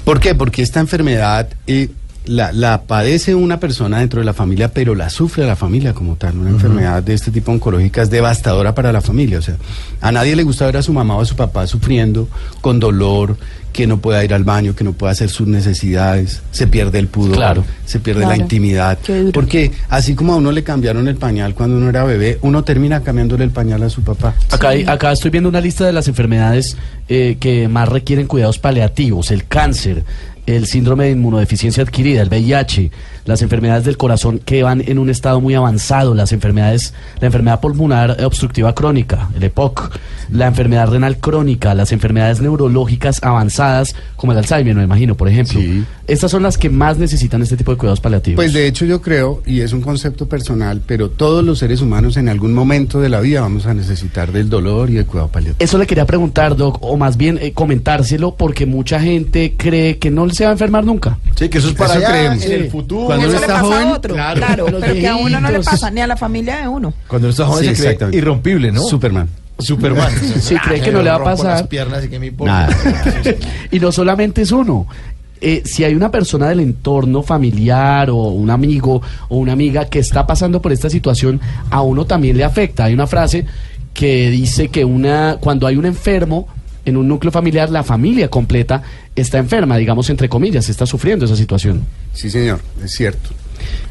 ¿Por 0.05 0.21
qué? 0.21 0.35
Porque 0.35 0.63
esta 0.63 0.81
enfermedad 0.81 1.49
eh, 1.67 1.89
la, 2.27 2.53
la 2.53 2.83
padece 2.83 3.35
una 3.35 3.59
persona 3.59 3.99
dentro 4.01 4.21
de 4.21 4.27
la 4.27 4.35
familia, 4.35 4.73
pero 4.73 4.95
la 4.95 5.09
sufre 5.11 5.47
la 5.47 5.57
familia 5.57 5.93
como 5.95 6.17
tal. 6.17 6.39
Una 6.39 6.51
enfermedad 6.51 7.03
de 7.03 7.15
este 7.15 7.31
tipo 7.31 7.51
oncológica 7.53 8.03
es 8.03 8.11
devastadora 8.11 8.75
para 8.75 8.93
la 8.93 9.01
familia. 9.01 9.39
O 9.39 9.43
sea, 9.43 9.57
a 10.01 10.13
nadie 10.13 10.37
le 10.37 10.43
gusta 10.43 10.67
ver 10.67 10.77
a 10.77 10.83
su 10.83 10.93
mamá 10.93 11.17
o 11.17 11.23
a 11.23 11.25
su 11.25 11.35
papá 11.37 11.67
sufriendo 11.67 12.29
con 12.61 12.79
dolor, 12.79 13.37
que 13.73 13.87
no 13.87 13.99
pueda 14.01 14.25
ir 14.25 14.35
al 14.35 14.43
baño, 14.43 14.75
que 14.75 14.83
no 14.83 14.93
pueda 14.95 15.13
hacer 15.13 15.29
sus 15.31 15.47
necesidades, 15.47 16.43
se 16.51 16.67
pierde 16.67 16.99
el 16.99 17.07
pudor, 17.07 17.37
Claro. 17.37 17.65
se 17.87 18.01
pierde 18.01 18.27
la 18.27 18.37
intimidad. 18.37 18.99
Porque 19.33 19.71
así 19.89 20.17
como 20.17 20.33
a 20.35 20.37
uno 20.37 20.51
le 20.51 20.65
cambiaron 20.65 21.07
el 21.07 21.15
pañal 21.15 21.55
cuando 21.55 21.77
uno 21.77 21.89
era 21.89 22.03
bebé, 22.03 22.39
uno 22.43 22.65
termina 22.65 23.01
cambiándole 23.03 23.45
el 23.45 23.51
pañal 23.51 23.83
a 23.85 23.89
su 23.89 24.03
papá. 24.03 24.35
Acá, 24.51 24.71
hay- 24.71 24.83
acá 24.87 25.13
estoy 25.13 25.31
viendo 25.31 25.49
una 25.49 25.61
lista 25.61 25.87
de 25.87 25.93
las 25.93 26.09
enfermedades 26.09 26.77
eh, 27.09 27.37
que 27.41 27.69
más 27.69 27.89
requieren 27.89 28.27
cuidados 28.27 28.59
paliativos, 28.59 29.31
el 29.31 29.47
cáncer, 29.47 30.05
el 30.57 30.67
síndrome 30.67 31.05
de 31.05 31.11
inmunodeficiencia 31.13 31.83
adquirida, 31.83 32.23
el 32.23 32.29
VIH, 32.29 32.91
las 33.25 33.43
enfermedades 33.43 33.85
del 33.85 33.97
corazón 33.97 34.39
que 34.39 34.63
van 34.63 34.83
en 34.87 34.99
un 34.99 35.11
estado 35.11 35.41
muy 35.41 35.55
avanzado, 35.55 36.15
las 36.15 36.33
enfermedades, 36.33 36.95
la 37.21 37.27
enfermedad 37.27 37.61
pulmonar 37.61 38.17
obstructiva 38.25 38.75
crónica, 38.75 39.29
el 39.37 39.45
EPOC, 39.45 39.91
la 40.31 40.47
enfermedad 40.47 40.89
renal 40.89 41.19
crónica, 41.19 41.75
las 41.75 41.93
enfermedades 41.93 42.41
neurológicas 42.41 43.23
avanzadas, 43.23 43.95
como 44.17 44.33
el 44.33 44.39
Alzheimer, 44.39 44.75
me 44.75 44.85
imagino, 44.85 45.17
por 45.17 45.29
ejemplo. 45.29 45.61
Sí. 45.61 45.85
Estas 46.07 46.31
son 46.31 46.43
las 46.43 46.59
que 46.59 46.71
más 46.71 46.99
necesitan 46.99 47.41
este 47.43 47.57
tipo 47.57 47.71
de 47.71 47.79
cuidados 47.79 48.01
paliativos. 48.01 48.37
Pues 48.37 48.53
de 48.53 48.67
hecho 48.67 48.85
yo 48.85 49.01
creo, 49.01 49.43
y 49.47 49.61
es 49.61 49.73
un 49.73 49.81
concepto 49.81 50.29
personal, 50.29 50.83
pero 50.85 51.11
todos 51.11 51.45
los 51.45 51.61
seres 51.61 51.81
humanos 51.83 52.17
en 52.17 52.29
algún 52.29 52.53
momento 52.53 53.01
de 53.01 53.09
la 53.09 53.21
vida 53.21 53.43
vamos 53.43 53.67
a 53.67 53.75
necesitar 53.75 54.33
del 54.33 54.49
dolor 54.49 54.91
y 54.91 54.95
del 54.95 55.07
cuidado 55.07 55.29
paliativo. 55.29 55.57
Eso 55.61 55.79
le 55.79 55.87
quería 55.87 56.07
preguntar, 56.07 56.57
Doc, 56.57 56.79
o 56.81 56.97
más 56.97 57.17
bien 57.17 57.39
eh, 57.41 57.53
comentárselo, 57.53 58.35
porque 58.35 58.67
mucha 58.67 59.01
gente 59.01 59.55
cree 59.57 59.99
que 59.99 60.11
no 60.11 60.27
se 60.41 60.45
va 60.45 60.51
a 60.51 60.53
enfermar 60.53 60.83
nunca. 60.85 61.19
Sí, 61.37 61.51
que 61.51 61.59
eso 61.59 61.69
es 61.69 61.75
para 61.75 61.91
Eso 61.95 61.99
allá, 61.99 62.09
creemos. 62.09 62.45
en 62.47 62.53
el 62.53 62.71
futuro. 62.71 63.05
Cuando 63.07 63.27
Eso 63.27 63.37
uno 63.37 63.41
le 63.41 63.47
está 63.47 63.61
pasa 63.61 63.67
joven, 63.75 63.89
a 63.89 63.93
otro, 63.93 64.15
claro, 64.15 64.37
claro, 64.41 64.69
los 64.71 64.81
pero 64.81 64.95
que 64.95 65.07
a 65.09 65.17
uno 65.17 65.41
no 65.41 65.51
le 65.51 65.61
pasa 65.61 65.91
ni 65.91 66.01
a 66.01 66.07
la 66.07 66.17
familia 66.17 66.63
de 66.63 66.69
uno. 66.69 66.95
Cuando 67.07 67.27
uno 67.27 67.31
está 67.31 67.45
joven 67.45 67.65
Sí, 67.65 67.69
se 67.69 67.75
cree 67.75 67.87
exactamente. 67.89 68.17
irrompible, 68.19 68.73
¿no? 68.73 68.81
Superman. 68.83 69.29
Superman. 69.59 70.11
Sí, 70.41 70.57
cree 70.57 70.81
que 70.81 70.91
no 70.93 71.03
le 71.03 71.11
va 71.11 71.17
a 71.17 71.25
pasar. 71.25 71.47
las 71.53 71.67
piernas 71.67 72.03
y 72.07 72.09
que 72.09 72.19
me 72.19 72.29
importa. 72.29 72.67
Nada. 72.69 72.77
Y 73.71 73.79
no 73.81 73.93
solamente 73.93 74.41
es 74.41 74.51
uno. 74.53 74.87
Eh, 75.43 75.63
si 75.67 75.85
hay 75.85 75.95
una 75.95 76.11
persona 76.11 76.49
del 76.49 76.61
entorno 76.61 77.23
familiar 77.23 78.09
o 78.11 78.15
un 78.29 78.49
amigo 78.51 79.03
o 79.29 79.37
una 79.37 79.53
amiga 79.53 79.85
que 79.87 79.99
está 79.99 80.27
pasando 80.27 80.63
por 80.63 80.73
esta 80.73 80.89
situación, 80.89 81.39
a 81.71 81.83
uno 81.83 82.07
también 82.07 82.37
le 82.39 82.45
afecta. 82.45 82.85
Hay 82.85 82.95
una 82.95 83.07
frase 83.07 83.45
que 83.93 84.31
dice 84.31 84.69
que 84.69 84.85
una 84.87 85.37
cuando 85.41 85.67
hay 85.67 85.77
un 85.77 85.85
enfermo 85.85 86.49
en 86.85 86.97
un 86.97 87.09
núcleo 87.09 87.31
familiar, 87.33 87.71
la 87.71 87.83
familia 87.85 88.29
completa 88.29 88.83
está 89.15 89.39
enferma, 89.39 89.77
digamos 89.77 90.09
entre 90.11 90.29
comillas, 90.29 90.69
está 90.69 90.87
sufriendo 90.87 91.25
esa 91.27 91.37
situación. 91.37 91.85
Sí, 92.15 92.31
señor, 92.31 92.61
es 92.83 92.93
cierto. 92.93 93.31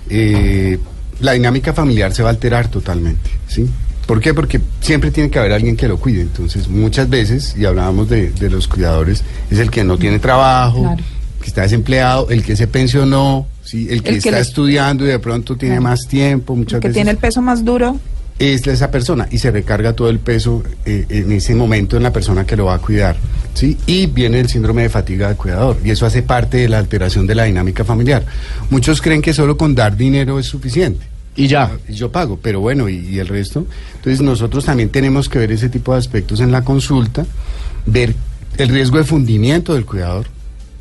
Eh, 0.10 0.80
la 1.20 1.34
dinámica 1.34 1.74
familiar 1.74 2.14
se 2.14 2.24
va 2.24 2.30
a 2.30 2.32
alterar 2.32 2.70
totalmente, 2.70 3.30
¿sí? 3.48 3.66
¿Por 4.06 4.20
qué? 4.22 4.34
Porque 4.34 4.60
siempre 4.82 5.12
tiene 5.12 5.30
que 5.30 5.38
haber 5.38 5.52
alguien 5.54 5.76
que 5.78 5.88
lo 5.88 6.00
cuide. 6.00 6.22
Entonces, 6.22 6.68
muchas 6.68 7.10
veces, 7.10 7.56
y 7.58 7.66
hablábamos 7.66 8.10
de, 8.10 8.32
de 8.32 8.50
los 8.50 8.68
cuidadores, 8.68 9.24
es 9.52 9.60
el 9.60 9.70
que 9.70 9.84
no 9.84 9.98
tiene 9.98 10.18
trabajo, 10.18 10.82
Claro. 10.82 11.04
que 11.42 11.48
está 11.48 11.62
desempleado, 11.62 12.28
el 12.30 12.44
que 12.44 12.56
se 12.56 12.66
pensionó, 12.66 13.46
¿sí? 13.64 13.88
el 13.90 14.02
que 14.02 14.10
El 14.10 14.16
que 14.16 14.30
está 14.30 14.32
le- 14.38 14.40
estudiando 14.42 15.06
y 15.06 15.10
de 15.10 15.20
pronto 15.20 15.56
tiene 15.58 15.76
Claro. 15.76 15.90
más 15.90 16.08
tiempo, 16.08 16.56
muchas 16.56 16.76
El 16.78 16.82
que 16.82 16.88
veces. 16.88 16.96
tiene 16.96 17.12
el 17.12 17.18
peso 17.18 17.42
más 17.44 17.64
duro. 17.64 18.00
Es 18.40 18.66
esa 18.66 18.90
persona 18.90 19.28
y 19.30 19.38
se 19.38 19.52
recarga 19.52 19.94
todo 19.94 20.10
el 20.10 20.20
peso 20.20 20.64
eh, 20.86 21.06
en 21.10 21.32
ese 21.34 21.54
momento 21.54 21.98
en 21.98 22.04
la 22.04 22.14
persona 22.14 22.46
que 22.46 22.56
lo 22.56 22.66
va 22.66 22.76
a 22.76 22.80
cuidar. 22.80 23.18
¿sí? 23.54 23.78
Y 23.86 24.08
viene 24.08 24.40
el 24.40 24.48
síndrome 24.48 24.84
de 24.84 24.90
fatiga 24.90 25.28
del 25.28 25.38
cuidador 25.38 25.78
y 25.84 25.92
eso 25.92 26.06
hace 26.06 26.24
parte 26.24 26.58
de 26.58 26.70
la 26.70 26.80
alteración 26.80 27.28
de 27.28 27.36
la 27.36 27.44
dinámica 27.44 27.84
familiar. 27.84 28.26
Muchos 28.70 29.02
creen 29.02 29.22
que 29.22 29.34
solo 29.34 29.58
con 29.58 29.76
dar 29.76 29.96
dinero 29.96 30.40
es 30.40 30.46
suficiente. 30.46 31.06
Y 31.36 31.48
ya. 31.48 31.72
Y 31.88 31.94
Yo 31.94 32.12
pago, 32.12 32.40
pero 32.42 32.60
bueno, 32.62 32.90
¿y, 32.90 32.98
y 32.98 33.20
el 33.20 33.28
resto? 33.28 33.68
Entonces 33.96 34.22
nosotros 34.22 34.66
también 34.66 34.90
tenemos 34.90 35.30
que 35.30 35.40
ver 35.40 35.52
ese 35.52 35.70
tipo 35.70 35.94
de 35.94 36.00
aspectos 36.00 36.40
en 36.40 36.52
la 36.52 36.64
consulta, 36.64 37.26
ver 37.86 38.16
el 38.58 38.70
riesgo 38.70 38.98
de 38.98 39.04
fundimiento 39.04 39.74
del 39.74 39.86
cuidador. 39.86 40.28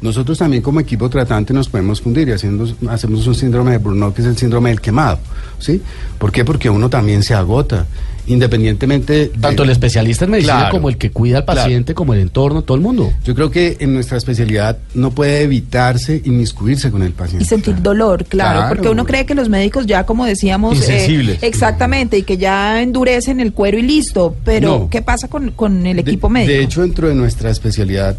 Nosotros 0.00 0.38
también 0.38 0.62
como 0.62 0.78
equipo 0.78 1.10
tratante 1.10 1.52
nos 1.52 1.68
podemos 1.68 2.00
fundir 2.00 2.28
y 2.28 2.32
haciendo, 2.32 2.68
hacemos 2.88 3.26
un 3.26 3.34
síndrome 3.34 3.72
de 3.72 3.78
burnout 3.78 4.14
que 4.14 4.22
es 4.22 4.28
el 4.28 4.36
síndrome 4.36 4.70
del 4.70 4.80
quemado, 4.80 5.18
¿sí? 5.58 5.82
¿Por 6.18 6.30
qué? 6.30 6.44
Porque 6.44 6.70
uno 6.70 6.88
también 6.88 7.22
se 7.24 7.34
agota 7.34 7.84
independientemente 8.28 9.12
de- 9.12 9.26
Tanto 9.28 9.62
el 9.64 9.70
especialista 9.70 10.24
en 10.26 10.30
medicina 10.32 10.54
Claro. 10.58 10.70
como 10.72 10.88
el 10.88 10.96
que 10.98 11.10
cuida 11.10 11.38
al 11.38 11.44
Claro. 11.44 11.62
paciente, 11.62 11.94
como 11.94 12.14
el 12.14 12.20
entorno, 12.20 12.62
todo 12.62 12.76
el 12.76 12.82
mundo. 12.82 13.12
Yo 13.24 13.34
creo 13.34 13.50
que 13.50 13.76
en 13.80 13.94
nuestra 13.94 14.18
especialidad 14.18 14.78
no 14.94 15.10
puede 15.10 15.42
evitarse 15.42 16.20
inmiscuirse 16.24 16.90
con 16.90 17.02
el 17.02 17.12
paciente. 17.12 17.44
Y 17.44 17.46
sentir 17.48 17.80
dolor, 17.82 18.24
claro, 18.26 18.58
Claro. 18.60 18.68
porque 18.74 18.88
uno 18.90 19.04
cree 19.04 19.26
que 19.26 19.34
los 19.34 19.48
médicos 19.48 19.86
ya, 19.86 20.04
como 20.06 20.26
decíamos, 20.26 20.74
eh, 20.74 20.76
Insensibles. 20.76 21.42
exactamente, 21.42 22.18
y 22.18 22.22
que 22.22 22.36
ya 22.36 22.82
endurecen 22.82 23.40
el 23.40 23.52
cuero 23.52 23.78
y 23.78 23.82
listo, 23.82 24.36
pero 24.44 24.78
No. 24.80 24.88
¿qué 24.90 25.02
pasa 25.02 25.28
con, 25.28 25.50
con 25.52 25.86
el 25.86 25.96
De- 25.96 26.02
equipo 26.02 26.28
médico? 26.28 26.52
De 26.52 26.62
hecho, 26.62 26.82
dentro 26.82 27.08
de 27.08 27.14
nuestra 27.14 27.50
especialidad, 27.50 28.16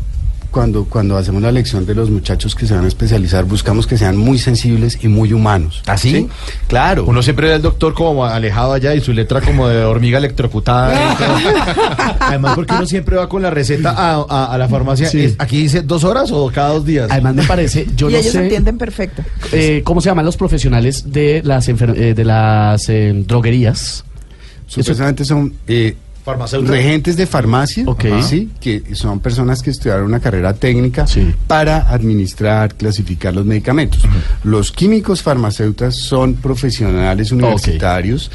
cuando, 0.51 0.85
cuando 0.85 1.15
hacemos 1.17 1.41
la 1.41 1.49
elección 1.49 1.85
de 1.85 1.93
los 1.95 2.09
muchachos 2.09 2.55
que 2.55 2.65
se 2.67 2.73
van 2.73 2.85
a 2.85 2.87
especializar, 2.87 3.45
buscamos 3.45 3.85
que 3.87 3.97
sean 3.97 4.17
muy 4.17 4.37
sensibles 4.39 4.97
y 5.01 5.07
muy 5.07 5.31
humanos. 5.33 5.81
¿Ah, 5.85 5.97
sí? 5.97 6.27
Claro. 6.67 7.05
Uno 7.05 7.21
siempre 7.21 7.47
ve 7.47 7.53
al 7.55 7.61
doctor 7.61 7.93
como 7.93 8.25
alejado 8.25 8.73
allá 8.73 8.93
y 8.95 9.01
su 9.01 9.13
letra 9.13 9.41
como 9.41 9.67
de 9.67 9.83
hormiga 9.83 10.17
electrocutada. 10.17 11.15
Además, 12.19 12.53
porque 12.55 12.73
uno 12.73 12.85
siempre 12.85 13.15
va 13.17 13.29
con 13.29 13.41
la 13.41 13.49
receta 13.49 13.91
a, 13.91 14.25
a- 14.27 14.53
a 14.53 14.57
la 14.57 14.67
farmacia. 14.67 15.07
Sí. 15.09 15.35
¿Aquí 15.37 15.61
dice 15.61 15.81
dos 15.81 16.03
horas 16.03 16.31
o 16.31 16.49
cada 16.53 16.69
dos 16.69 16.85
días? 16.85 17.07
Además 17.11 17.35
me 17.35 17.43
parece, 17.43 17.87
yo 17.95 18.09
y 18.09 18.13
no 18.13 18.19
ellos 18.19 18.31
sé 18.33 18.43
entienden 18.43 18.77
perfecto. 18.77 19.23
eh, 19.51 19.81
cómo 19.83 20.01
se 20.01 20.09
llaman 20.09 20.25
los 20.25 20.37
profesionales 20.37 21.11
de 21.11 21.41
las 21.43 21.69
enfer- 21.69 21.95
eh, 21.97 22.13
de 22.13 22.25
las 22.25 22.89
eh, 22.89 23.13
droguerías. 23.27 24.03
Supuestamente 24.67 25.25
son 25.25 25.53
eh. 25.67 25.95
Regentes 26.67 27.17
de 27.17 27.25
farmacia, 27.25 27.83
Ok. 27.87 28.05
sí, 28.21 28.49
que 28.59 28.83
son 28.95 29.19
personas 29.19 29.61
que 29.61 29.69
estudiaron 29.71 30.05
una 30.05 30.19
carrera 30.19 30.53
técnica 30.53 31.07
Sí. 31.07 31.33
para 31.47 31.89
administrar, 31.91 32.75
clasificar 32.75 33.33
los 33.33 33.45
medicamentos. 33.45 34.01
Los 34.43 34.71
químicos 34.71 35.21
farmacéutas 35.23 35.95
son 35.95 36.35
profesionales 36.35 37.31
universitarios 37.31 38.31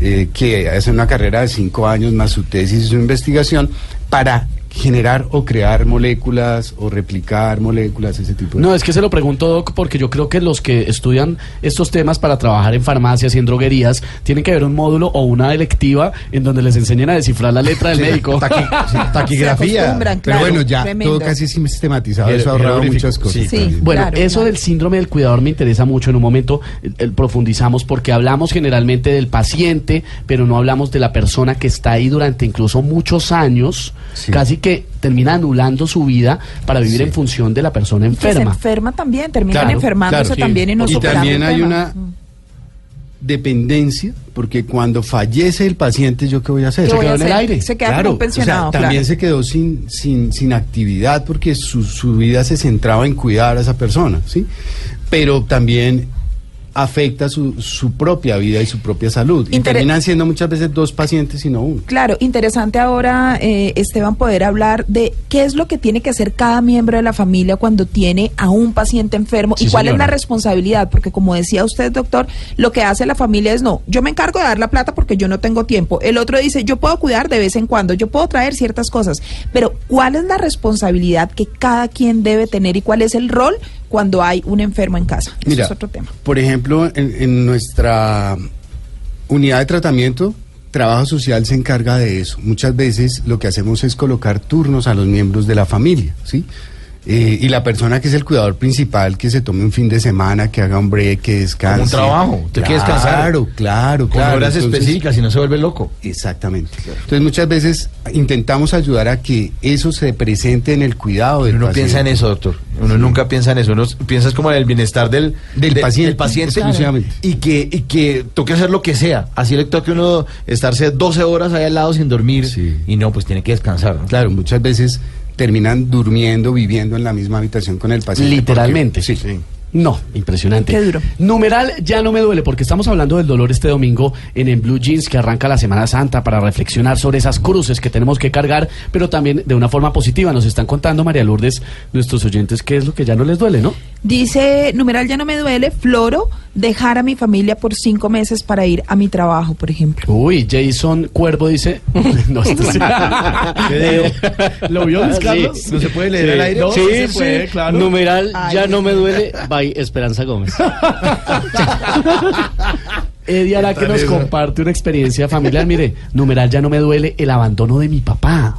eh, 0.00 0.28
que 0.34 0.68
hacen 0.68 0.94
una 0.94 1.06
carrera 1.06 1.42
de 1.42 1.48
cinco 1.48 1.86
años 1.86 2.12
más 2.12 2.32
su 2.32 2.42
tesis 2.42 2.84
y 2.84 2.88
su 2.88 2.94
investigación 2.96 3.70
para 4.10 4.48
generar 4.74 5.26
o 5.30 5.44
crear 5.44 5.86
moléculas 5.86 6.74
o 6.78 6.90
replicar 6.90 7.60
moléculas, 7.60 8.18
ese 8.18 8.34
tipo 8.34 8.58
de 8.58 8.62
No, 8.62 8.74
es 8.74 8.82
que 8.82 8.92
se 8.92 9.00
lo 9.00 9.08
pregunto, 9.08 9.46
Doc, 9.48 9.72
porque 9.72 9.98
yo 9.98 10.10
creo 10.10 10.28
que 10.28 10.40
los 10.40 10.60
que 10.60 10.82
estudian 10.90 11.38
estos 11.62 11.92
temas 11.92 12.18
para 12.18 12.38
trabajar 12.38 12.74
en 12.74 12.82
farmacias 12.82 13.34
y 13.34 13.38
en 13.38 13.46
droguerías 13.46 14.02
tienen 14.24 14.42
que 14.42 14.50
ver 14.50 14.64
un 14.64 14.74
módulo 14.74 15.06
o 15.08 15.22
una 15.24 15.54
electiva 15.54 16.12
en 16.32 16.42
donde 16.42 16.60
les 16.62 16.74
enseñen 16.76 17.08
a 17.10 17.14
descifrar 17.14 17.52
la 17.54 17.62
letra 17.62 17.90
del 17.90 18.00
médico. 18.00 18.38
Taqui- 18.40 18.68
sí, 18.88 18.92
Se 18.98 19.12
taquigrafía. 19.12 19.96
Pero 20.22 20.38
bueno, 20.40 20.62
ya 20.62 20.82
tremendo. 20.82 21.18
todo 21.18 21.26
casi 21.28 21.46
sistematizado, 21.46 22.30
Jer- 22.30 22.34
eso 22.40 22.48
ha 22.50 22.52
ahorrado 22.52 22.82
muchas 22.82 23.18
cosas. 23.18 23.32
sí, 23.42 23.48
Sí. 23.48 23.56
también. 23.58 23.84
Bueno, 23.84 24.02
Claro, 24.02 24.16
eso 24.16 24.34
claro. 24.40 24.46
del 24.46 24.56
síndrome 24.56 24.96
del 24.96 25.08
cuidador 25.08 25.40
me 25.40 25.50
interesa 25.50 25.84
mucho 25.84 26.10
en 26.10 26.16
un 26.16 26.22
momento, 26.22 26.60
el, 26.82 26.94
el 26.98 27.12
profundizamos 27.12 27.84
porque 27.84 28.12
hablamos 28.12 28.50
generalmente 28.52 29.10
del 29.12 29.28
paciente, 29.28 30.02
pero 30.26 30.46
no 30.46 30.56
hablamos 30.56 30.90
de 30.90 30.98
la 30.98 31.12
persona 31.12 31.54
que 31.54 31.68
está 31.68 31.92
ahí 31.92 32.08
durante 32.08 32.44
incluso 32.44 32.82
muchos 32.82 33.30
años, 33.30 33.94
Sí. 34.14 34.32
casi 34.32 34.56
que 34.64 34.86
termina 35.00 35.34
anulando 35.34 35.86
su 35.86 36.04
vida 36.04 36.38
para 36.66 36.80
vivir 36.80 37.02
en 37.02 37.12
función 37.12 37.52
de 37.52 37.62
la 37.62 37.72
persona 37.72 38.08
Que 38.08 38.14
se 38.16 38.28
enferma. 38.30 38.52
enferma 38.52 38.92
también, 38.92 39.30
terminan 39.30 39.62
Claro, 39.64 39.76
enfermándose 39.76 40.22
claro, 40.22 40.34
sí. 40.34 40.40
también 40.40 40.70
y 40.70 40.74
no 40.76 40.86
Y 40.88 40.98
también 41.00 41.42
hay 41.42 41.56
tema. 41.56 41.66
una 41.66 41.92
Mm. 41.94 42.14
dependencia, 43.20 44.12
porque 44.34 44.64
cuando 44.66 45.02
fallece 45.02 45.66
el 45.66 45.76
paciente, 45.76 46.28
¿yo 46.28 46.42
qué 46.42 46.52
voy 46.52 46.64
a 46.64 46.68
hacer? 46.68 46.84
¿Qué 46.86 46.90
Se 46.90 46.98
quedó 47.00 47.14
en 47.14 47.22
el 47.22 47.32
aire. 47.32 47.60
Se 47.62 47.76
queda 47.76 47.88
Claro, 47.88 48.02
como 48.10 48.10
un 48.10 48.16
o 48.16 48.18
sea, 48.18 48.26
pensionado. 48.26 48.70
también 48.70 48.90
claro. 48.90 49.04
se 49.06 49.16
quedó 49.18 49.42
sin, 49.42 49.84
sin, 49.88 50.32
sin 50.32 50.52
actividad 50.52 51.24
porque 51.24 51.54
su, 51.54 51.84
su 51.84 52.16
vida 52.16 52.44
se 52.44 52.56
centraba 52.56 53.06
en 53.06 53.14
cuidar 53.14 53.56
a 53.56 53.60
esa 53.60 53.76
persona, 53.78 54.20
¿sí? 54.26 54.44
Pero 55.10 55.44
también 55.44 56.08
afecta 56.74 57.28
su, 57.28 57.60
su 57.62 57.92
propia 57.92 58.36
vida 58.36 58.60
y 58.60 58.66
su 58.66 58.80
propia 58.80 59.08
salud. 59.08 59.48
Y 59.50 59.60
terminan 59.60 60.02
siendo 60.02 60.26
muchas 60.26 60.48
veces 60.48 60.74
dos 60.74 60.92
pacientes, 60.92 61.40
sino 61.40 61.62
uno. 61.62 61.82
Claro, 61.86 62.16
interesante 62.18 62.80
ahora, 62.80 63.38
eh, 63.40 63.72
Esteban, 63.76 64.16
poder 64.16 64.42
hablar 64.42 64.84
de 64.86 65.14
qué 65.28 65.44
es 65.44 65.54
lo 65.54 65.68
que 65.68 65.78
tiene 65.78 66.00
que 66.00 66.10
hacer 66.10 66.32
cada 66.32 66.60
miembro 66.60 66.96
de 66.96 67.02
la 67.02 67.12
familia 67.12 67.56
cuando 67.56 67.86
tiene 67.86 68.32
a 68.36 68.50
un 68.50 68.72
paciente 68.72 69.16
enfermo 69.16 69.54
Sí, 69.56 69.66
y 69.66 69.70
cuál 69.70 69.88
es 69.88 69.96
la 69.96 70.08
responsabilidad, 70.08 70.90
porque 70.90 71.12
como 71.12 71.34
decía 71.34 71.64
usted, 71.64 71.92
doctor, 71.92 72.26
lo 72.56 72.72
que 72.72 72.82
hace 72.82 73.06
la 73.06 73.14
familia 73.14 73.52
es 73.52 73.62
no, 73.62 73.82
yo 73.86 74.02
me 74.02 74.10
encargo 74.10 74.40
de 74.40 74.44
dar 74.44 74.58
la 74.58 74.68
plata 74.68 74.94
porque 74.94 75.16
yo 75.16 75.28
no 75.28 75.38
tengo 75.38 75.66
tiempo. 75.66 76.00
El 76.00 76.18
otro 76.18 76.38
dice, 76.38 76.64
yo 76.64 76.76
puedo 76.76 76.98
cuidar 76.98 77.28
de 77.28 77.38
vez 77.38 77.54
en 77.54 77.68
cuando, 77.68 77.94
yo 77.94 78.08
puedo 78.08 78.26
traer 78.26 78.54
ciertas 78.54 78.90
cosas, 78.90 79.22
pero 79.52 79.74
¿cuál 79.86 80.16
es 80.16 80.24
la 80.24 80.38
responsabilidad 80.38 81.30
que 81.30 81.46
cada 81.46 81.86
quien 81.86 82.24
debe 82.24 82.48
tener 82.48 82.76
y 82.76 82.82
cuál 82.82 83.02
es 83.02 83.14
el 83.14 83.28
rol 83.28 83.54
cuando 83.88 84.22
hay 84.22 84.42
un 84.46 84.60
enfermo 84.60 84.98
en 84.98 85.04
casa? 85.04 85.30
Eso 85.40 85.48
Mira, 85.50 85.64
es 85.66 85.70
otro 85.70 85.88
tema. 85.88 86.08
por 86.22 86.38
ejemplo, 86.38 86.86
en, 86.94 87.14
en 87.18 87.46
nuestra 87.46 88.36
unidad 89.28 89.58
de 89.60 89.66
tratamiento, 89.66 90.34
trabajo 90.70 91.06
social 91.06 91.46
se 91.46 91.54
encarga 91.54 91.96
de 91.98 92.20
eso. 92.20 92.38
Muchas 92.42 92.74
veces 92.74 93.22
lo 93.26 93.38
que 93.38 93.46
hacemos 93.46 93.84
es 93.84 93.94
colocar 93.96 94.40
turnos 94.40 94.86
a 94.86 94.94
los 94.94 95.06
miembros 95.06 95.46
de 95.46 95.54
la 95.54 95.66
familia, 95.66 96.14
¿sí? 96.24 96.44
Eh, 97.06 97.38
y 97.42 97.48
la 97.50 97.62
persona 97.62 98.00
que 98.00 98.08
es 98.08 98.14
el 98.14 98.24
cuidador 98.24 98.56
principal, 98.56 99.18
que 99.18 99.28
se 99.30 99.42
tome 99.42 99.62
un 99.62 99.72
fin 99.72 99.90
de 99.90 100.00
semana, 100.00 100.50
que 100.50 100.62
haga 100.62 100.78
un 100.78 100.88
break, 100.88 101.20
que 101.20 101.40
descanse. 101.40 101.74
Como 101.74 101.84
un 101.84 101.90
trabajo, 101.90 102.32
usted 102.46 102.62
claro, 102.62 102.66
quiere 102.66 102.74
descansar. 102.82 103.12
Claro, 103.14 103.48
claro, 103.54 104.08
Con 104.08 104.12
claro. 104.18 104.36
horas 104.38 104.54
Entonces- 104.56 104.80
específicas, 104.80 105.14
si 105.14 105.20
no 105.20 105.30
se 105.30 105.38
vuelve 105.38 105.58
loco. 105.58 105.90
Exactamente. 106.02 106.70
Entonces 106.86 107.20
muchas 107.20 107.46
veces 107.48 107.90
intentamos 108.14 108.72
ayudar 108.72 109.08
a 109.08 109.20
que 109.20 109.52
eso 109.60 109.92
se 109.92 110.14
presente 110.14 110.72
en 110.72 110.80
el 110.82 110.96
cuidado 110.96 111.44
del 111.44 111.56
Uno 111.56 111.66
paciente. 111.66 111.90
piensa 111.92 112.00
en 112.00 112.06
eso, 112.06 112.28
doctor. 112.28 112.56
Uno 112.80 112.96
nunca 112.96 113.28
piensa 113.28 113.52
en 113.52 113.58
eso. 113.58 113.72
Uno 113.72 113.84
piensa 114.06 114.30
como 114.32 114.50
en 114.50 114.56
el 114.56 114.64
bienestar 114.64 115.10
del, 115.10 115.34
Del 115.56 115.74
de- 115.74 115.80
paciente, 115.82 116.06
del 116.08 116.16
paciente 116.16 116.60
exclusivamente. 116.60 117.10
y 117.22 117.34
que 117.34 117.68
y 117.70 117.80
que 117.82 118.24
toque 118.32 118.54
hacer 118.54 118.70
lo 118.70 118.80
que 118.80 118.94
sea. 118.94 119.26
Así 119.34 119.56
le 119.56 119.64
toque 119.66 119.92
uno 119.92 120.24
estarse 120.46 120.90
12 120.90 121.22
horas 121.22 121.52
ahí 121.52 121.64
al 121.64 121.74
lado 121.74 121.92
sin 121.92 122.08
dormir 122.08 122.46
Sí. 122.48 122.76
y 122.86 122.96
no, 122.96 123.12
pues 123.12 123.26
tiene 123.26 123.42
que 123.42 123.52
descansar. 123.52 123.96
¿no? 123.96 124.06
Claro, 124.06 124.30
muchas 124.30 124.62
veces 124.62 125.00
terminan 125.36 125.90
durmiendo, 125.90 126.52
viviendo 126.52 126.96
en 126.96 127.04
la 127.04 127.12
misma 127.12 127.38
habitación 127.38 127.78
con 127.78 127.92
el 127.92 128.02
paciente. 128.02 128.34
Literalmente. 128.36 129.00
porque- 129.00 129.16
sí. 129.16 129.40
No, 129.72 129.98
impresionante. 130.14 130.72
Qué 130.72 130.80
duro. 130.80 131.00
Numeral 131.18 131.72
ya 131.82 132.00
no 132.00 132.12
me 132.12 132.20
duele 132.20 132.42
porque 132.44 132.62
estamos 132.62 132.86
hablando 132.86 133.16
del 133.16 133.26
dolor 133.26 133.50
este 133.50 133.66
domingo 133.66 134.12
en 134.32 134.46
En 134.46 134.62
Blue 134.62 134.78
Jeans 134.78 135.08
que 135.08 135.18
arranca 135.18 135.48
la 135.48 135.58
Semana 135.58 135.88
Santa 135.88 136.22
para 136.22 136.38
reflexionar 136.38 136.96
sobre 136.96 137.18
esas 137.18 137.40
cruces 137.40 137.80
que 137.80 137.90
tenemos 137.90 138.20
que 138.20 138.30
cargar, 138.30 138.68
pero 138.92 139.10
también 139.10 139.42
de 139.44 139.54
una 139.56 139.68
forma 139.68 139.92
positiva. 139.92 140.32
Nos 140.32 140.44
están 140.44 140.66
contando, 140.66 141.02
María 141.02 141.24
Lourdes, 141.24 141.60
nuestros 141.92 142.24
oyentes, 142.24 142.62
qué 142.62 142.76
es 142.76 142.86
lo 142.86 142.94
que 142.94 143.04
ya 143.04 143.16
no 143.16 143.24
les 143.24 143.36
duele, 143.36 143.60
¿no? 143.60 143.74
Dice, 144.04 144.72
numeral 144.74 145.08
ya 145.08 145.16
no 145.16 145.24
me 145.24 145.34
duele, 145.38 145.70
Floro, 145.70 146.28
dejar 146.54 146.98
a 146.98 147.02
mi 147.02 147.16
familia 147.16 147.56
por 147.56 147.74
cinco 147.74 148.10
meses 148.10 148.42
para 148.42 148.66
ir 148.66 148.82
a 148.86 148.96
mi 148.96 149.08
trabajo, 149.08 149.54
por 149.54 149.70
ejemplo. 149.70 150.04
Uy, 150.12 150.46
Jason 150.48 151.08
Cuervo 151.10 151.48
dice. 151.48 151.80
no, 152.28 152.42
esto 152.42 152.62
sí. 152.70 152.78
¿Lo 154.68 154.84
vio 154.84 155.06
Luis 155.06 155.18
Carlos? 155.18 155.72
¿No 155.72 155.80
se 155.80 155.88
puede 155.88 156.10
leer 156.10 156.32
al 156.32 156.40
aire? 156.42 156.60
No, 156.60 156.70
Sí, 156.72 156.80
se 156.86 157.08
sí. 157.08 157.14
puede, 157.14 157.48
claro. 157.48 157.78
Numeral, 157.78 158.30
Ay, 158.34 158.54
ya 158.54 158.66
no 158.66 158.82
me 158.82 158.92
duele, 158.92 159.32
by 159.48 159.72
Esperanza 159.74 160.24
Gómez. 160.24 160.52
Eddie 163.26 163.56
Ara 163.56 163.72
que 163.72 163.88
nos 163.88 164.04
comparte 164.04 164.60
una 164.60 164.70
experiencia 164.70 165.28
familiar. 165.28 165.64
Mire, 165.66 165.94
numeral 166.12 166.50
ya 166.50 166.60
no 166.60 166.68
me 166.68 166.78
duele 166.78 167.14
el 167.16 167.30
abandono 167.30 167.78
de 167.78 167.88
mi 167.88 168.00
papá. 168.00 168.58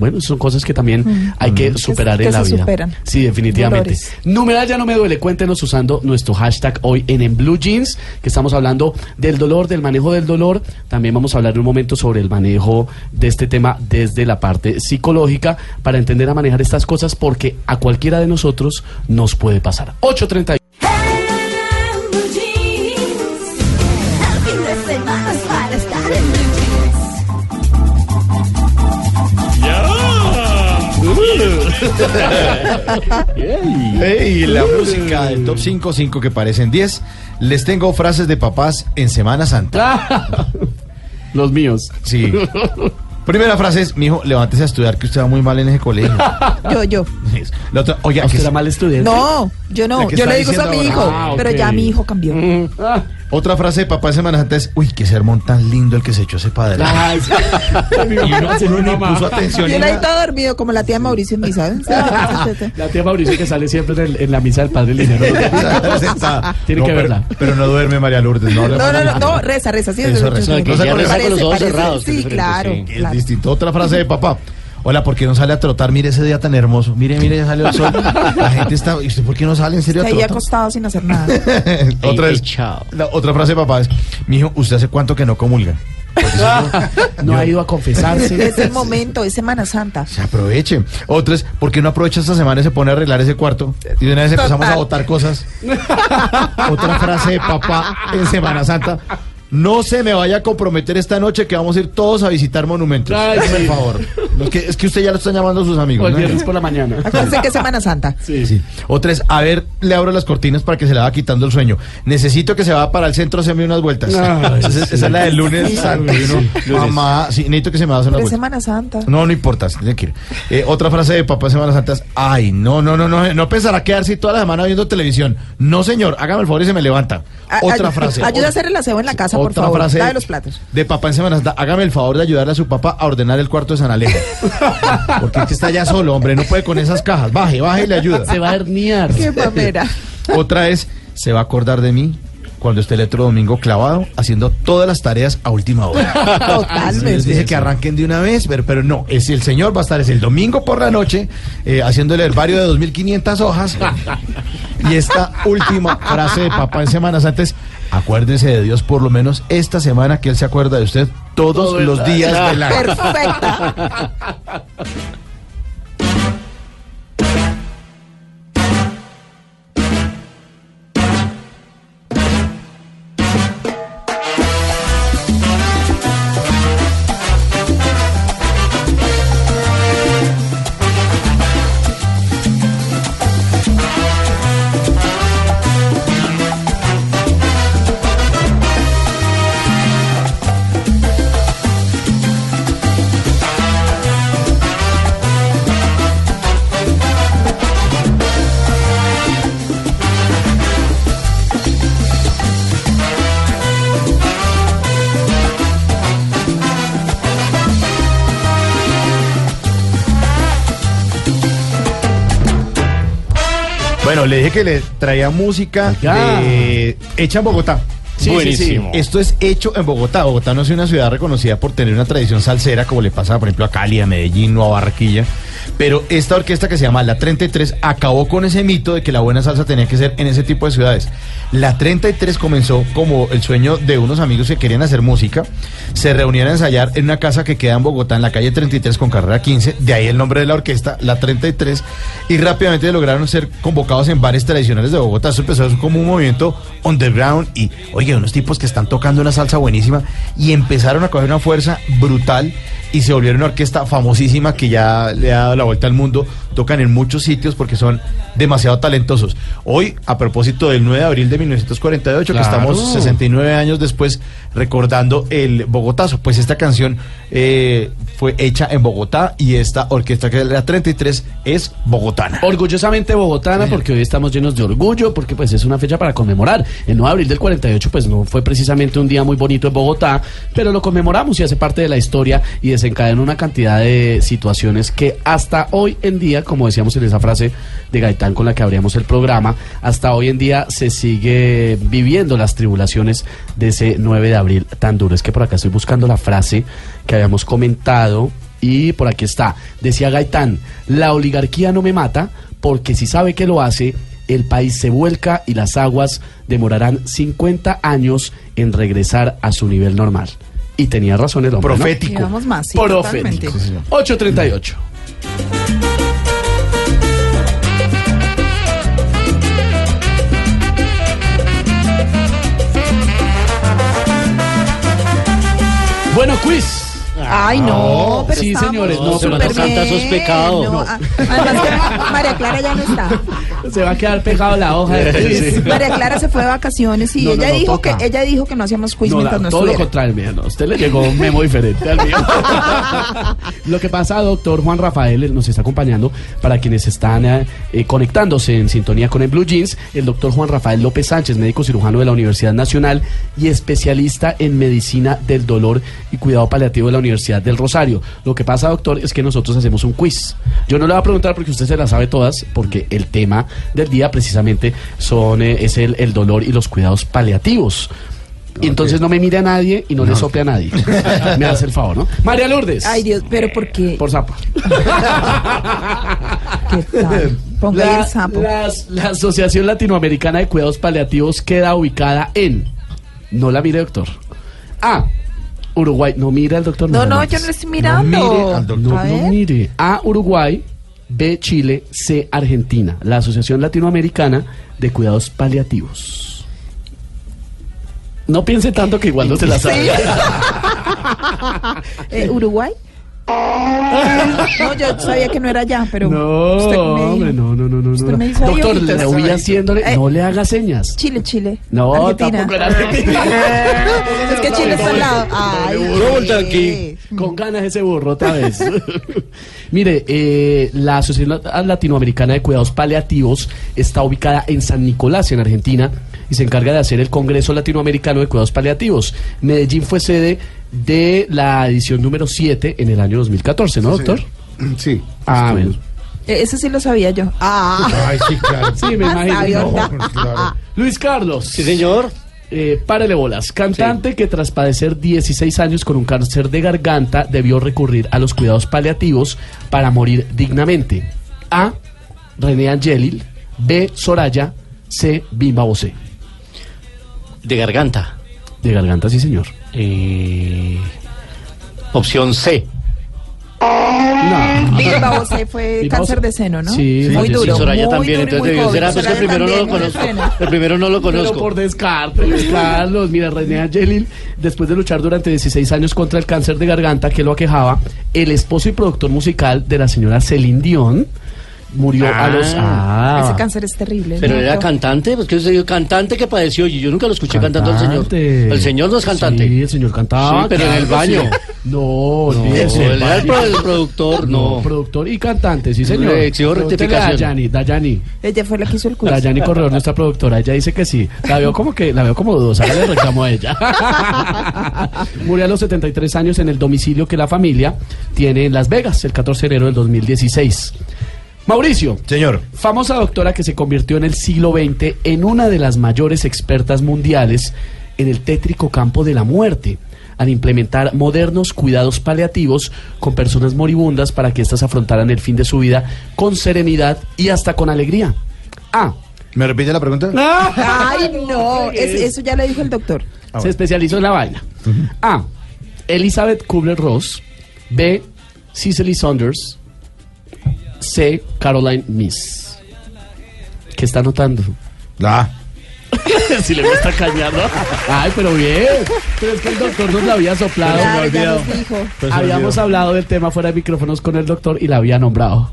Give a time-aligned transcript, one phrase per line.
[0.00, 2.62] Bueno, son cosas que también hay que superar que en la se vida.
[2.62, 2.94] superan.
[3.04, 3.90] Sí, definitivamente.
[3.90, 4.12] Dolores.
[4.24, 5.18] Numeral ya no me duele.
[5.18, 9.82] Cuéntenos usando nuestro hashtag hoy en En Blue Jeans, que estamos hablando del dolor, del
[9.82, 10.62] manejo del dolor.
[10.88, 14.80] También vamos a hablar un momento sobre el manejo de este tema desde la parte
[14.80, 19.94] psicológica para entender a manejar estas cosas porque a cualquiera de nosotros nos puede pasar.
[20.00, 20.59] 8.30.
[33.36, 37.02] Hey, la música del top 5, 5 que parecen 10.
[37.40, 40.48] Les tengo frases de papás en Semana Santa.
[41.34, 41.90] Los míos.
[42.02, 42.32] Sí.
[43.24, 46.16] Primera frase es, mijo, levántese a estudiar que usted va muy mal en ese colegio.
[46.70, 47.04] Yo, yo.
[47.72, 49.08] La otra, oiga, ¿A que ¿Usted era mal estudiante?
[49.08, 51.26] No, yo no, yo le digo eso a mi hijo, ahora.
[51.26, 52.34] Ah, pero ya mi hijo cambió.
[53.32, 56.12] Otra frase de papá de Semana Santa es, uy, qué sermón tan lindo el que
[56.12, 56.82] se echó ese padre.
[56.84, 57.32] Ay, sí.
[58.10, 59.70] Y uno, uno ni puso atención.
[59.70, 61.68] Y él ahí todo dormido, como la tía Mauricio en misa.
[61.70, 61.82] ¿ven?
[62.76, 65.24] La tía Mauricio que sale siempre en, el- en la misa del Padre Linero.
[66.66, 67.24] Tiene No, que pero- verla.
[67.38, 68.66] Pero no duerme María Lourdes, no.
[68.68, 70.02] No, no, no, no, reza, reza, sí.
[70.02, 70.56] Eso es- reza.
[70.56, 72.72] que parece, reza con los ojos cerrados, Sí, claro.
[72.88, 73.50] Es distinto.
[73.52, 74.38] Otra frase de papá.
[74.82, 75.92] Hola, ¿por qué no sale a trotar?
[75.92, 76.96] Mire ese día tan hermoso.
[76.96, 77.92] Mire, mire, ya salió el sol.
[78.36, 78.96] La gente está.
[79.02, 80.36] ¿Y usted por qué no sale en serio a Está ahí trotar?
[80.36, 81.26] acostado sin hacer nada.
[82.02, 82.42] otra vez.
[82.92, 83.88] La otra frase de papá es:
[84.26, 85.74] Mijo, ¿usted hace cuánto que no comulga?
[87.22, 88.42] No ha ido a confesarse.
[88.48, 90.06] Es el momento, es Semana Santa.
[90.06, 90.82] Se aproveche.
[91.06, 93.74] Otra es: ¿por qué no aprovecha esta semana y se pone a arreglar ese cuarto?
[94.00, 94.72] Y de una vez empezamos Total.
[94.72, 95.44] a botar cosas.
[96.70, 98.98] Otra frase de papá en Semana Santa.
[99.50, 102.66] No se me vaya a comprometer esta noche que vamos a ir todos a visitar
[102.66, 103.16] monumentos.
[103.16, 103.54] Ay, sí.
[103.56, 104.00] el favor.
[104.38, 106.06] Los que- es que usted ya lo están llamando a sus O amigos.
[106.06, 106.18] el ¿no?
[106.18, 106.96] viernes por la mañana.
[107.04, 108.14] Acuérdense que es Semana Santa.
[108.22, 108.46] Sí.
[108.46, 108.62] Sí.
[108.86, 111.52] Otra es, a ver, le abro las cortinas para que se le va quitando el
[111.52, 111.78] sueño.
[112.04, 114.14] Necesito que se va para el centro a hacerme unas vueltas.
[114.14, 114.80] Ay, esa, es- sí.
[114.94, 116.12] esa es la del lunes santo.
[116.68, 118.36] Mamá, sí, necesito que se me haga unas Pero es vueltas.
[118.38, 119.00] Semana Santa.
[119.06, 120.14] No, no importa, se tiene que ir.
[120.50, 123.48] Eh, otra frase de papá de Semana Santa es, ay, no, no, no, no, no
[123.48, 125.36] pensará quedarse toda la semana viendo televisión.
[125.58, 127.22] No, señor, hágame el favor y se me levanta.
[127.48, 128.22] A- Otra ay- frase.
[128.24, 129.78] Ayuda a hacer el aseo en la casa, por Otra favor.
[129.78, 130.60] frase Lave los platos.
[130.72, 133.38] de papá en Semana Santa, hágame el favor de ayudarle a su papá a ordenar
[133.38, 134.16] el cuarto de San Alejo.
[135.20, 137.32] Porque es que está ya solo, hombre, no puede con esas cajas.
[137.32, 138.24] Baje, baje y le ayuda.
[138.26, 139.12] Se va a herniar.
[139.14, 139.86] Qué mamera.
[140.34, 142.18] Otra es, se va a acordar de mí
[142.60, 146.12] cuando esté el otro domingo clavado haciendo todas las tareas a última hora.
[146.38, 147.16] Les Totalmente.
[147.22, 150.00] dice que arranquen de una vez, pero, pero no, es el señor va a estar
[150.00, 151.28] es el domingo por la noche
[151.64, 153.76] eh, haciendo el herbario de 2500 hojas.
[154.90, 157.54] y esta última frase de papá en Semana Santa es,
[157.90, 161.70] acuérdese de Dios por lo menos esta semana que él se acuerda de usted todos
[161.70, 162.76] Todo los días del año.
[162.76, 164.12] Perfecta.
[214.20, 217.80] Bueno, le dije que le traía música de hecha en Bogotá.
[218.18, 218.34] Sí, sí, sí.
[218.34, 218.90] Buenísimo.
[218.92, 220.24] Esto es hecho en Bogotá.
[220.24, 223.48] Bogotá no es una ciudad reconocida por tener una tradición salsera como le pasa, por
[223.48, 225.24] ejemplo, a Cali, a Medellín o a Barranquilla.
[225.76, 229.20] Pero esta orquesta que se llama La 33 acabó con ese mito de que la
[229.20, 231.08] buena salsa tenía que ser en ese tipo de ciudades.
[231.52, 235.44] La 33 comenzó como el sueño de unos amigos que querían hacer música.
[235.94, 238.98] Se reunían a ensayar en una casa que queda en Bogotá, en la calle 33
[238.98, 239.76] con carrera 15.
[239.80, 241.82] De ahí el nombre de la orquesta, La 33.
[242.28, 245.30] Y rápidamente lograron ser convocados en bares tradicionales de Bogotá.
[245.30, 249.58] Eso empezó como un movimiento underground y, oye, unos tipos que están tocando una salsa
[249.58, 250.02] buenísima
[250.36, 252.52] y empezaron a coger una fuerza brutal
[252.92, 256.26] y se volvieron una orquesta famosísima que ya le ha dado la vuelta al mundo.
[256.54, 258.00] Tocan en muchos sitios porque son
[258.34, 259.36] demasiado talentosos.
[259.64, 262.44] Hoy, a propósito del 9 de abril de 1948, que Claro.
[262.56, 264.20] estamos 69 años después
[264.54, 266.98] recordando el Bogotazo, pues esta canción
[267.30, 272.40] eh, fue hecha en Bogotá y esta orquesta que es la 33 es bogotana.
[272.42, 276.64] Orgullosamente bogotana, porque hoy estamos llenos de orgullo, porque pues es una fecha para conmemorar.
[276.86, 279.74] El 9 de abril del 48 pues no fue precisamente un día muy bonito en
[279.74, 280.20] Bogotá,
[280.54, 284.90] pero lo conmemoramos y hace parte de la historia y desencadenó una cantidad de situaciones
[284.90, 287.52] que hasta hoy en día, como decíamos en esa frase
[287.90, 292.36] de Gaitán con la que abríamos el programa, hasta hoy en día se sigue viviendo
[292.36, 293.24] las tribulaciones
[293.56, 295.14] de ese 9 de abril tan duro.
[295.14, 296.64] Es que por acá estoy buscando la frase
[297.06, 299.56] que habíamos comentado y por aquí está.
[299.80, 303.94] Decía Gaitán, la oligarquía no me mata porque si sabe que lo hace,
[304.28, 309.96] el país se vuelca y las aguas demorarán 50 años en regresar a su nivel
[309.96, 310.30] normal.
[310.76, 311.70] Y tenía razón el hombre.
[311.70, 311.76] ¿no?
[311.76, 312.22] Profético.
[312.22, 313.52] Vamos más, sí, Profético.
[313.52, 313.82] totalmente.
[313.90, 314.76] 838.
[326.20, 326.89] Bueno, quiz.
[327.32, 330.64] Ay, no, pero Sí, estábamos señores, no, súper pero no canta bien, pecados.
[330.64, 330.80] no, No.
[330.80, 333.08] Además que María Clara ya no está.
[333.72, 335.64] Se va a quedar pegado la hoja de quiz.
[335.66, 337.98] María Clara se fue de vacaciones y No, no, ella no, dijo toca.
[337.98, 339.84] que ella dijo que no hacíamos quiz No, mientras la- no todo lo estuviera.
[339.84, 342.16] contrario, mira, no, usted le llegó un memo diferente al mío.
[343.66, 347.84] lo que pasa, doctor Juan Rafael, él nos está acompañando para quienes están eh, eh,
[347.84, 351.98] conectándose en sintonía con el Blue Jeans, el doctor Juan Rafael López Sánchez, médico cirujano
[351.98, 353.02] de la Universidad Nacional
[353.36, 358.00] y especialista en medicina del dolor y cuidado paliativo de la Universidad del Rosario.
[358.24, 360.34] Lo que pasa, doctor, es que nosotros hacemos un quiz.
[360.68, 363.46] Yo no le voy a preguntar porque usted se las sabe todas, porque el tema
[363.74, 367.90] del día precisamente son, eh, es el, el dolor y los cuidados paliativos.
[368.60, 370.70] Y entonces no me mire a nadie y no, le sople a nadie.
[371.38, 372.08] me hace el favor, ¿no?
[372.24, 372.84] María Lourdes.
[372.84, 373.94] Ay, Dios, pero ¿por qué?
[373.98, 374.36] Por zapa.
[376.70, 377.38] ¿Qué tal?
[377.60, 378.40] Ponga ahí La, el sapo.
[378.40, 382.66] las- la Asociación Latinoamericana de Cuidados Paliativos queda ubicada en.
[383.30, 384.08] No la mire, doctor.
[384.82, 385.04] A.
[385.80, 386.14] Uruguay.
[386.16, 386.88] No mira al doctor.
[386.90, 388.04] No, no, yo no estoy mirando.
[388.04, 388.78] mire al doctor.
[388.78, 389.70] No, no mire.
[389.78, 390.00] A.
[390.04, 390.62] Uruguay.
[391.08, 391.38] B.
[391.40, 391.84] Chile.
[391.90, 392.28] C.
[392.30, 392.96] Argentina.
[393.02, 394.44] La Asociación Latinoamericana
[394.78, 396.44] de Cuidados Paliativos.
[398.26, 399.90] No piense tanto que igual no se la sabe.
[402.10, 402.70] Eh, ¿Uruguay?
[404.58, 407.82] No, yo sabía que no era allá, pero No, usted me hombre, no, no, no,
[407.82, 407.90] no.
[407.90, 408.18] Usted no.
[408.18, 409.80] me hizo ahí Doctor, le voy haciéndole.
[409.80, 409.96] Eh.
[409.96, 410.96] No le haga señas.
[410.96, 411.58] Chile, Chile.
[411.70, 412.38] No, Argentina.
[412.38, 413.24] tampoco era Argentina.
[414.32, 415.26] Es que Chile está al lado.
[415.30, 416.96] Ay, Burro aquí.
[417.16, 418.62] Con ganas ese burro otra vez.
[419.70, 425.90] Mire, eh, la Asociación Latinoamericana de Cuidados Paliativos está ubicada en San Nicolás, en Argentina,
[426.30, 429.14] y se encarga de hacer el Congreso Latinoamericano de Cuidados Paliativos.
[429.42, 430.38] Medellín fue sede
[430.72, 434.20] de la edición número 7 en el año 2014, ¿no, doctor?
[434.76, 435.00] Sí.
[435.26, 435.70] Ah, bueno.
[436.26, 437.32] Eh, Ese sí lo sabía yo.
[437.40, 438.76] Ah, Ay, sí, claro.
[438.76, 439.70] Sí, me imagino.
[439.72, 440.56] Pues claro.
[440.76, 441.46] Luis Carlos.
[441.46, 442.10] Sí, señor.
[442.50, 443.52] Eh, párele bolas.
[443.52, 448.34] Cantante que tras padecer 16 años con un cáncer de garganta debió recurrir a los
[448.34, 449.38] cuidados paliativos
[449.70, 451.08] para morir dignamente.
[451.50, 451.72] A.
[452.38, 453.22] René Angelil.
[453.56, 453.90] B.
[453.94, 454.52] Soraya.
[454.88, 455.24] C.
[455.30, 455.94] Bimba Bosé.
[457.42, 458.16] De garganta.
[458.62, 459.46] De garganta, sí, señor.
[459.72, 460.78] Eh,
[461.92, 462.66] opción C.
[463.60, 464.76] No.
[464.76, 466.72] Bimba Bosé fue cáncer de seno, ¿no?
[466.72, 467.52] Sí, muy sí, duro.
[467.54, 468.20] Sí, Soraya muy también.
[468.20, 470.00] duro Entonces muy debió ser A, pues que el primero no lo conozco.
[470.40, 471.38] El primero no lo Pero conozco.
[471.38, 473.10] por descarte, Luis Carlos.
[473.10, 477.22] Mira, René Angelil, después de luchar durante 16 años contra el cáncer de garganta que
[477.24, 477.80] lo aquejaba,
[478.14, 481.06] el esposo y productor musical de la señora Celine Dion
[481.74, 482.54] murió a los...
[482.58, 484.18] Ah, Ese cáncer es terrible.
[484.20, 484.40] Pero ¿no?
[484.40, 487.78] era cantante, pues que es cantante que padeció y yo nunca lo escuché cantando al
[487.78, 488.06] señor.
[488.14, 489.46] El señor no es cantante.
[489.48, 490.42] Sí, el señor cantaba.
[490.42, 491.22] Sí, pero en el baño.
[491.22, 491.28] sí.
[491.64, 494.60] No, No, el, pro- el productor, no.
[494.62, 496.12] productor y cantante, sí, señor.
[496.14, 497.50] Le exijo rectificación.
[497.50, 498.00] Dayani.
[498.22, 499.14] Ella fue la que hizo el curso.
[499.14, 501.08] Dayani Corredor, nuestra productora, ella dice que sí.
[501.28, 503.56] La veo como que, la veo como dudosa, le reclamo a ella.
[505.26, 507.74] Murió a los 73 años en el domicilio que la familia
[508.14, 510.72] tiene en Las Vegas, el 14 de enero del 2016.
[511.46, 512.40] Mauricio, Señor.
[512.54, 516.82] famosa doctora que se convirtió en el siglo XX en una de las mayores expertas
[516.82, 517.54] mundiales
[517.98, 519.78] en el tétrico campo de la muerte,
[520.16, 525.44] al implementar modernos cuidados paliativos con personas moribundas para que éstas afrontaran el fin de
[525.44, 528.14] su vida con serenidad y hasta con alegría.
[528.72, 528.94] A.
[529.34, 530.10] ¿Me repite la pregunta?
[530.56, 531.70] Ay, no.
[531.72, 533.02] es- eso ya le dijo el doctor.
[533.32, 534.42] Ah, se especializó en la vaina.
[535.02, 535.24] A.
[535.88, 537.22] Elizabeth Kubler-Ross.
[537.70, 538.02] B.
[538.52, 539.56] Cicely Saunders.
[540.80, 541.22] C.
[541.38, 542.58] Caroline Miss.
[543.76, 544.42] ¿Qué está notando?
[544.98, 545.30] La.
[546.42, 547.40] si le gusta cañar, ¿no?
[547.88, 548.66] Ay, pero bien.
[549.18, 550.78] Pero es que el doctor nos la había soplado.
[550.78, 551.76] Claro, me ya nos dijo.
[552.00, 552.62] Pues Habíamos olvidó.
[552.62, 555.50] hablado del tema fuera de micrófonos con el doctor y la había nombrado.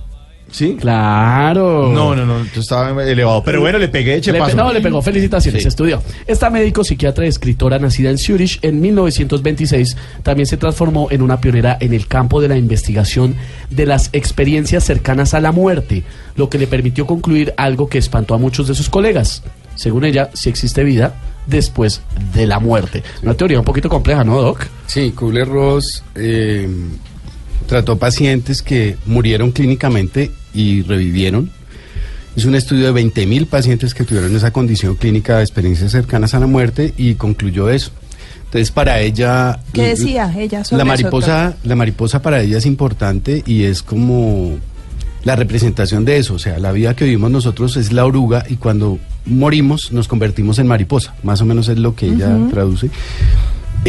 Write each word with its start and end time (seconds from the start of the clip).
¿Sí? 0.49 0.77
Claro. 0.79 1.91
No, 1.93 2.15
no, 2.15 2.25
no, 2.25 2.45
yo 2.45 2.61
estaba 2.61 3.03
elevado. 3.03 3.43
Pero 3.43 3.59
bueno, 3.61 3.77
le 3.77 3.89
pegué, 3.89 4.15
eche 4.15 4.31
Le 4.31 4.39
pe- 4.39 4.45
paso. 4.45 4.55
no, 4.57 4.71
le 4.71 4.81
pegó 4.81 5.01
felicitaciones, 5.01 5.61
Sí. 5.61 5.67
estudió. 5.67 6.01
Esta 6.25 6.49
médico, 6.49 6.83
psiquiatra 6.83 7.25
y 7.25 7.27
escritora 7.27 7.79
nacida 7.79 8.09
en 8.09 8.17
Zurich 8.17 8.59
en 8.61 8.79
1926, 8.79 9.97
también 10.23 10.45
se 10.47 10.57
transformó 10.57 11.09
en 11.11 11.21
una 11.21 11.41
pionera 11.41 11.77
en 11.81 11.93
el 11.93 12.07
campo 12.07 12.39
de 12.41 12.47
la 12.47 12.57
investigación 12.57 13.35
de 13.69 13.85
las 13.85 14.09
experiencias 14.13 14.83
cercanas 14.85 15.33
a 15.33 15.41
la 15.41 15.51
muerte, 15.51 16.03
lo 16.35 16.49
que 16.49 16.57
le 16.57 16.67
permitió 16.67 17.05
concluir 17.05 17.53
algo 17.57 17.89
que 17.89 17.97
espantó 17.97 18.33
a 18.33 18.37
muchos 18.37 18.67
de 18.67 18.75
sus 18.75 18.89
colegas. 18.89 19.43
Según 19.75 20.05
ella, 20.05 20.29
si 20.33 20.49
existe 20.49 20.83
vida 20.83 21.15
después 21.45 22.01
de 22.33 22.47
la 22.47 22.59
muerte. 22.59 23.03
Una 23.21 23.33
teoría 23.35 23.59
un 23.59 23.65
poquito 23.65 23.89
compleja, 23.89 24.23
¿no, 24.23 24.41
Doc? 24.41 24.65
Sí, 24.87 25.11
Kubler-Ross 25.15 26.03
eh, 26.15 26.67
trató 27.67 27.97
pacientes 27.97 28.61
que 28.61 28.97
murieron 29.05 29.51
clínicamente 29.51 30.31
y 30.53 30.81
revivieron. 30.81 31.51
Hizo 32.35 32.49
un 32.49 32.55
estudio 32.55 32.93
de 32.93 33.03
20.000 33.03 33.47
pacientes 33.47 33.93
que 33.93 34.03
tuvieron 34.03 34.35
esa 34.35 34.51
condición 34.51 34.95
clínica 34.95 35.37
de 35.37 35.43
experiencias 35.43 35.91
cercanas 35.91 36.33
a 36.33 36.39
la 36.39 36.47
muerte 36.47 36.93
y 36.97 37.15
concluyó 37.15 37.69
eso. 37.69 37.91
Entonces, 38.45 38.71
para 38.71 39.01
ella... 39.01 39.59
¿Qué 39.73 39.89
decía 39.89 40.33
ella 40.37 40.63
sobre 40.63 40.83
La 40.83 40.93
eso, 40.93 41.03
mariposa, 41.03 41.57
la 41.63 41.75
mariposa 41.75 42.21
para 42.21 42.41
ella 42.41 42.57
es 42.57 42.65
importante 42.65 43.43
y 43.45 43.63
es 43.63 43.83
como 43.83 44.57
la 45.23 45.35
representación 45.35 46.05
de 46.05 46.17
eso. 46.17 46.35
O 46.35 46.39
sea, 46.39 46.57
la 46.59 46.71
vida 46.71 46.95
que 46.95 47.03
vivimos 47.03 47.29
nosotros 47.29 47.75
es 47.75 47.91
la 47.91 48.05
oruga 48.05 48.45
y 48.47 48.55
cuando 48.55 48.99
morimos 49.25 49.91
nos 49.91 50.07
convertimos 50.07 50.59
en 50.59 50.67
mariposa. 50.67 51.15
Más 51.23 51.41
o 51.41 51.45
menos 51.45 51.67
es 51.67 51.77
lo 51.77 51.95
que 51.95 52.05
ella 52.05 52.37
traduce. 52.49 52.89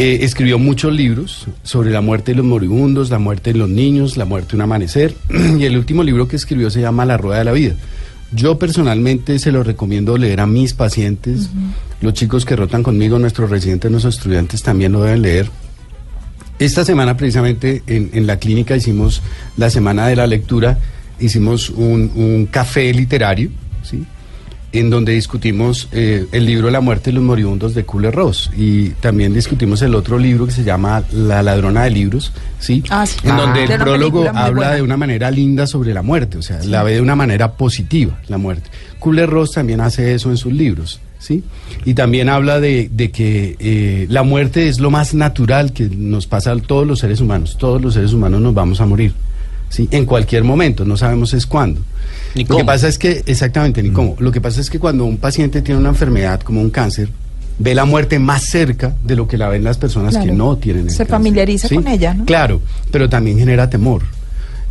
Eh, 0.01 0.23
escribió 0.23 0.57
muchos 0.57 0.93
libros 0.93 1.47
sobre 1.63 1.91
la 1.91 1.99
muerte 1.99 2.31
de 2.31 2.37
los 2.37 2.45
moribundos, 2.45 3.09
la 3.09 3.19
muerte 3.19 3.51
de 3.51 3.59
los 3.59 3.67
niños, 3.67 4.15
la 4.15 4.23
muerte 4.23 4.51
de 4.51 4.55
un 4.55 4.61
amanecer. 4.61 5.13
y 5.59 5.65
el 5.65 5.75
último 5.75 6.03
libro 6.03 6.25
que 6.25 6.37
escribió 6.37 6.69
se 6.69 6.79
llama 6.79 7.03
La 7.03 7.17
Rueda 7.17 7.39
de 7.39 7.43
la 7.43 7.51
Vida. 7.51 7.75
Yo 8.31 8.57
personalmente 8.57 9.37
se 9.39 9.51
lo 9.51 9.61
recomiendo 9.61 10.15
leer 10.17 10.39
a 10.39 10.47
mis 10.47 10.73
pacientes, 10.73 11.49
los 11.99 12.13
chicos 12.13 12.45
que 12.45 12.55
rotan 12.55 12.81
conmigo, 12.81 13.19
nuestros 13.19 13.49
residentes, 13.49 13.91
nuestros 13.91 14.15
estudiantes 14.15 14.63
también 14.63 14.93
lo 14.93 15.03
deben 15.03 15.21
leer. 15.21 15.51
Esta 16.59 16.85
semana 16.85 17.17
precisamente 17.17 17.83
en, 17.85 18.09
en 18.13 18.25
la 18.25 18.39
clínica 18.39 18.77
hicimos 18.77 19.21
la 19.57 19.69
semana 19.69 20.07
de 20.07 20.15
la 20.15 20.27
lectura, 20.27 20.79
hicimos 21.19 21.71
un, 21.71 22.09
un 22.15 22.45
café 22.45 22.93
literario, 22.93 23.49
¿sí? 23.83 24.05
En 24.71 24.89
donde 24.89 25.13
discutimos 25.13 25.87
eh, 25.91 26.25
el 26.31 26.45
libro 26.45 26.69
La 26.69 26.79
muerte 26.81 27.09
de 27.09 27.15
los 27.15 27.23
moribundos 27.23 27.73
de 27.73 27.85
Kubler-Ross 27.85 28.51
y 28.55 28.89
también 29.01 29.33
discutimos 29.33 29.81
el 29.81 29.95
otro 29.95 30.19
libro 30.19 30.45
que 30.45 30.51
se 30.51 30.63
llama 30.63 31.03
La 31.11 31.41
ladrona 31.41 31.83
de 31.85 31.89
libros, 31.89 32.31
¿sí? 32.59 32.83
Ah, 32.89 33.05
sí. 33.05 33.17
En 33.23 33.31
Ah. 33.31 33.37
donde 33.41 33.65
De 33.67 33.73
el 33.73 33.79
prólogo 33.81 34.27
habla 34.29 34.51
buena. 34.51 34.71
de 34.75 34.81
una 34.81 34.97
manera 34.97 35.31
linda 35.31 35.65
sobre 35.67 35.93
la 35.93 36.01
muerte, 36.03 36.37
o 36.37 36.41
sea, 36.41 36.59
la 36.63 36.83
ve 36.83 36.93
de 36.93 37.01
una 37.01 37.15
manera 37.15 37.53
positiva, 37.53 38.19
la 38.27 38.37
muerte. 38.37 38.69
Kubler-Ross 38.99 39.53
también 39.53 39.81
hace 39.81 40.13
eso 40.13 40.29
en 40.29 40.37
sus 40.37 40.53
libros, 40.53 40.99
¿sí? 41.19 41.43
Y 41.85 41.93
también 41.95 42.29
habla 42.29 42.59
de, 42.59 42.89
de 42.91 43.11
que 43.11 43.55
eh, 43.59 44.05
la 44.09 44.23
muerte 44.23 44.67
es 44.67 44.79
lo 44.79 44.91
más 44.91 45.13
natural 45.13 45.73
que 45.73 45.89
nos 45.89 46.27
pasa 46.27 46.51
a 46.51 46.57
todos 46.57 46.85
los 46.85 46.99
seres 46.99 47.21
humanos. 47.21 47.57
Todos 47.57 47.81
los 47.81 47.93
seres 47.95 48.13
humanos 48.13 48.41
nos 48.41 48.53
vamos 48.53 48.81
a 48.81 48.85
morir, 48.85 49.13
¿sí? 49.69 49.87
En 49.91 50.05
cualquier 50.05 50.43
momento, 50.43 50.85
no 50.85 50.95
sabemos 50.97 51.33
es 51.33 51.45
cuándo. 51.45 51.81
Ni 52.35 52.43
Lo 52.45 52.57
que 52.57 52.65
pasa 52.65 52.87
es 52.87 52.97
que, 52.97 53.23
exactamente, 53.25 53.81
ni 53.83 53.89
cómo. 53.91 54.15
Lo 54.19 54.31
que 54.31 54.39
pasa 54.41 54.61
es 54.61 54.69
que 54.69 54.79
cuando 54.79 55.05
un 55.05 55.17
paciente 55.17 55.61
tiene 55.61 55.79
una 55.79 55.89
enfermedad 55.89 56.41
como 56.41 56.61
un 56.61 56.69
cáncer, 56.69 57.09
ve 57.57 57.75
la 57.75 57.85
muerte 57.85 58.19
más 58.19 58.43
cerca 58.45 58.95
de 59.03 59.15
lo 59.15 59.27
que 59.27 59.37
la 59.37 59.49
ven 59.49 59.63
las 59.63 59.77
personas 59.77 60.11
Claro. 60.13 60.25
que 60.27 60.31
no 60.31 60.57
tienen 60.57 60.83
el 60.85 60.89
Se 60.91 60.97
cáncer, 60.99 61.07
familiariza 61.07 61.67
¿sí? 61.67 61.75
con 61.75 61.87
ella, 61.87 62.13
¿no? 62.13 62.25
Claro, 62.25 62.61
pero 62.91 63.09
también 63.09 63.37
genera 63.39 63.69
temor. 63.69 64.03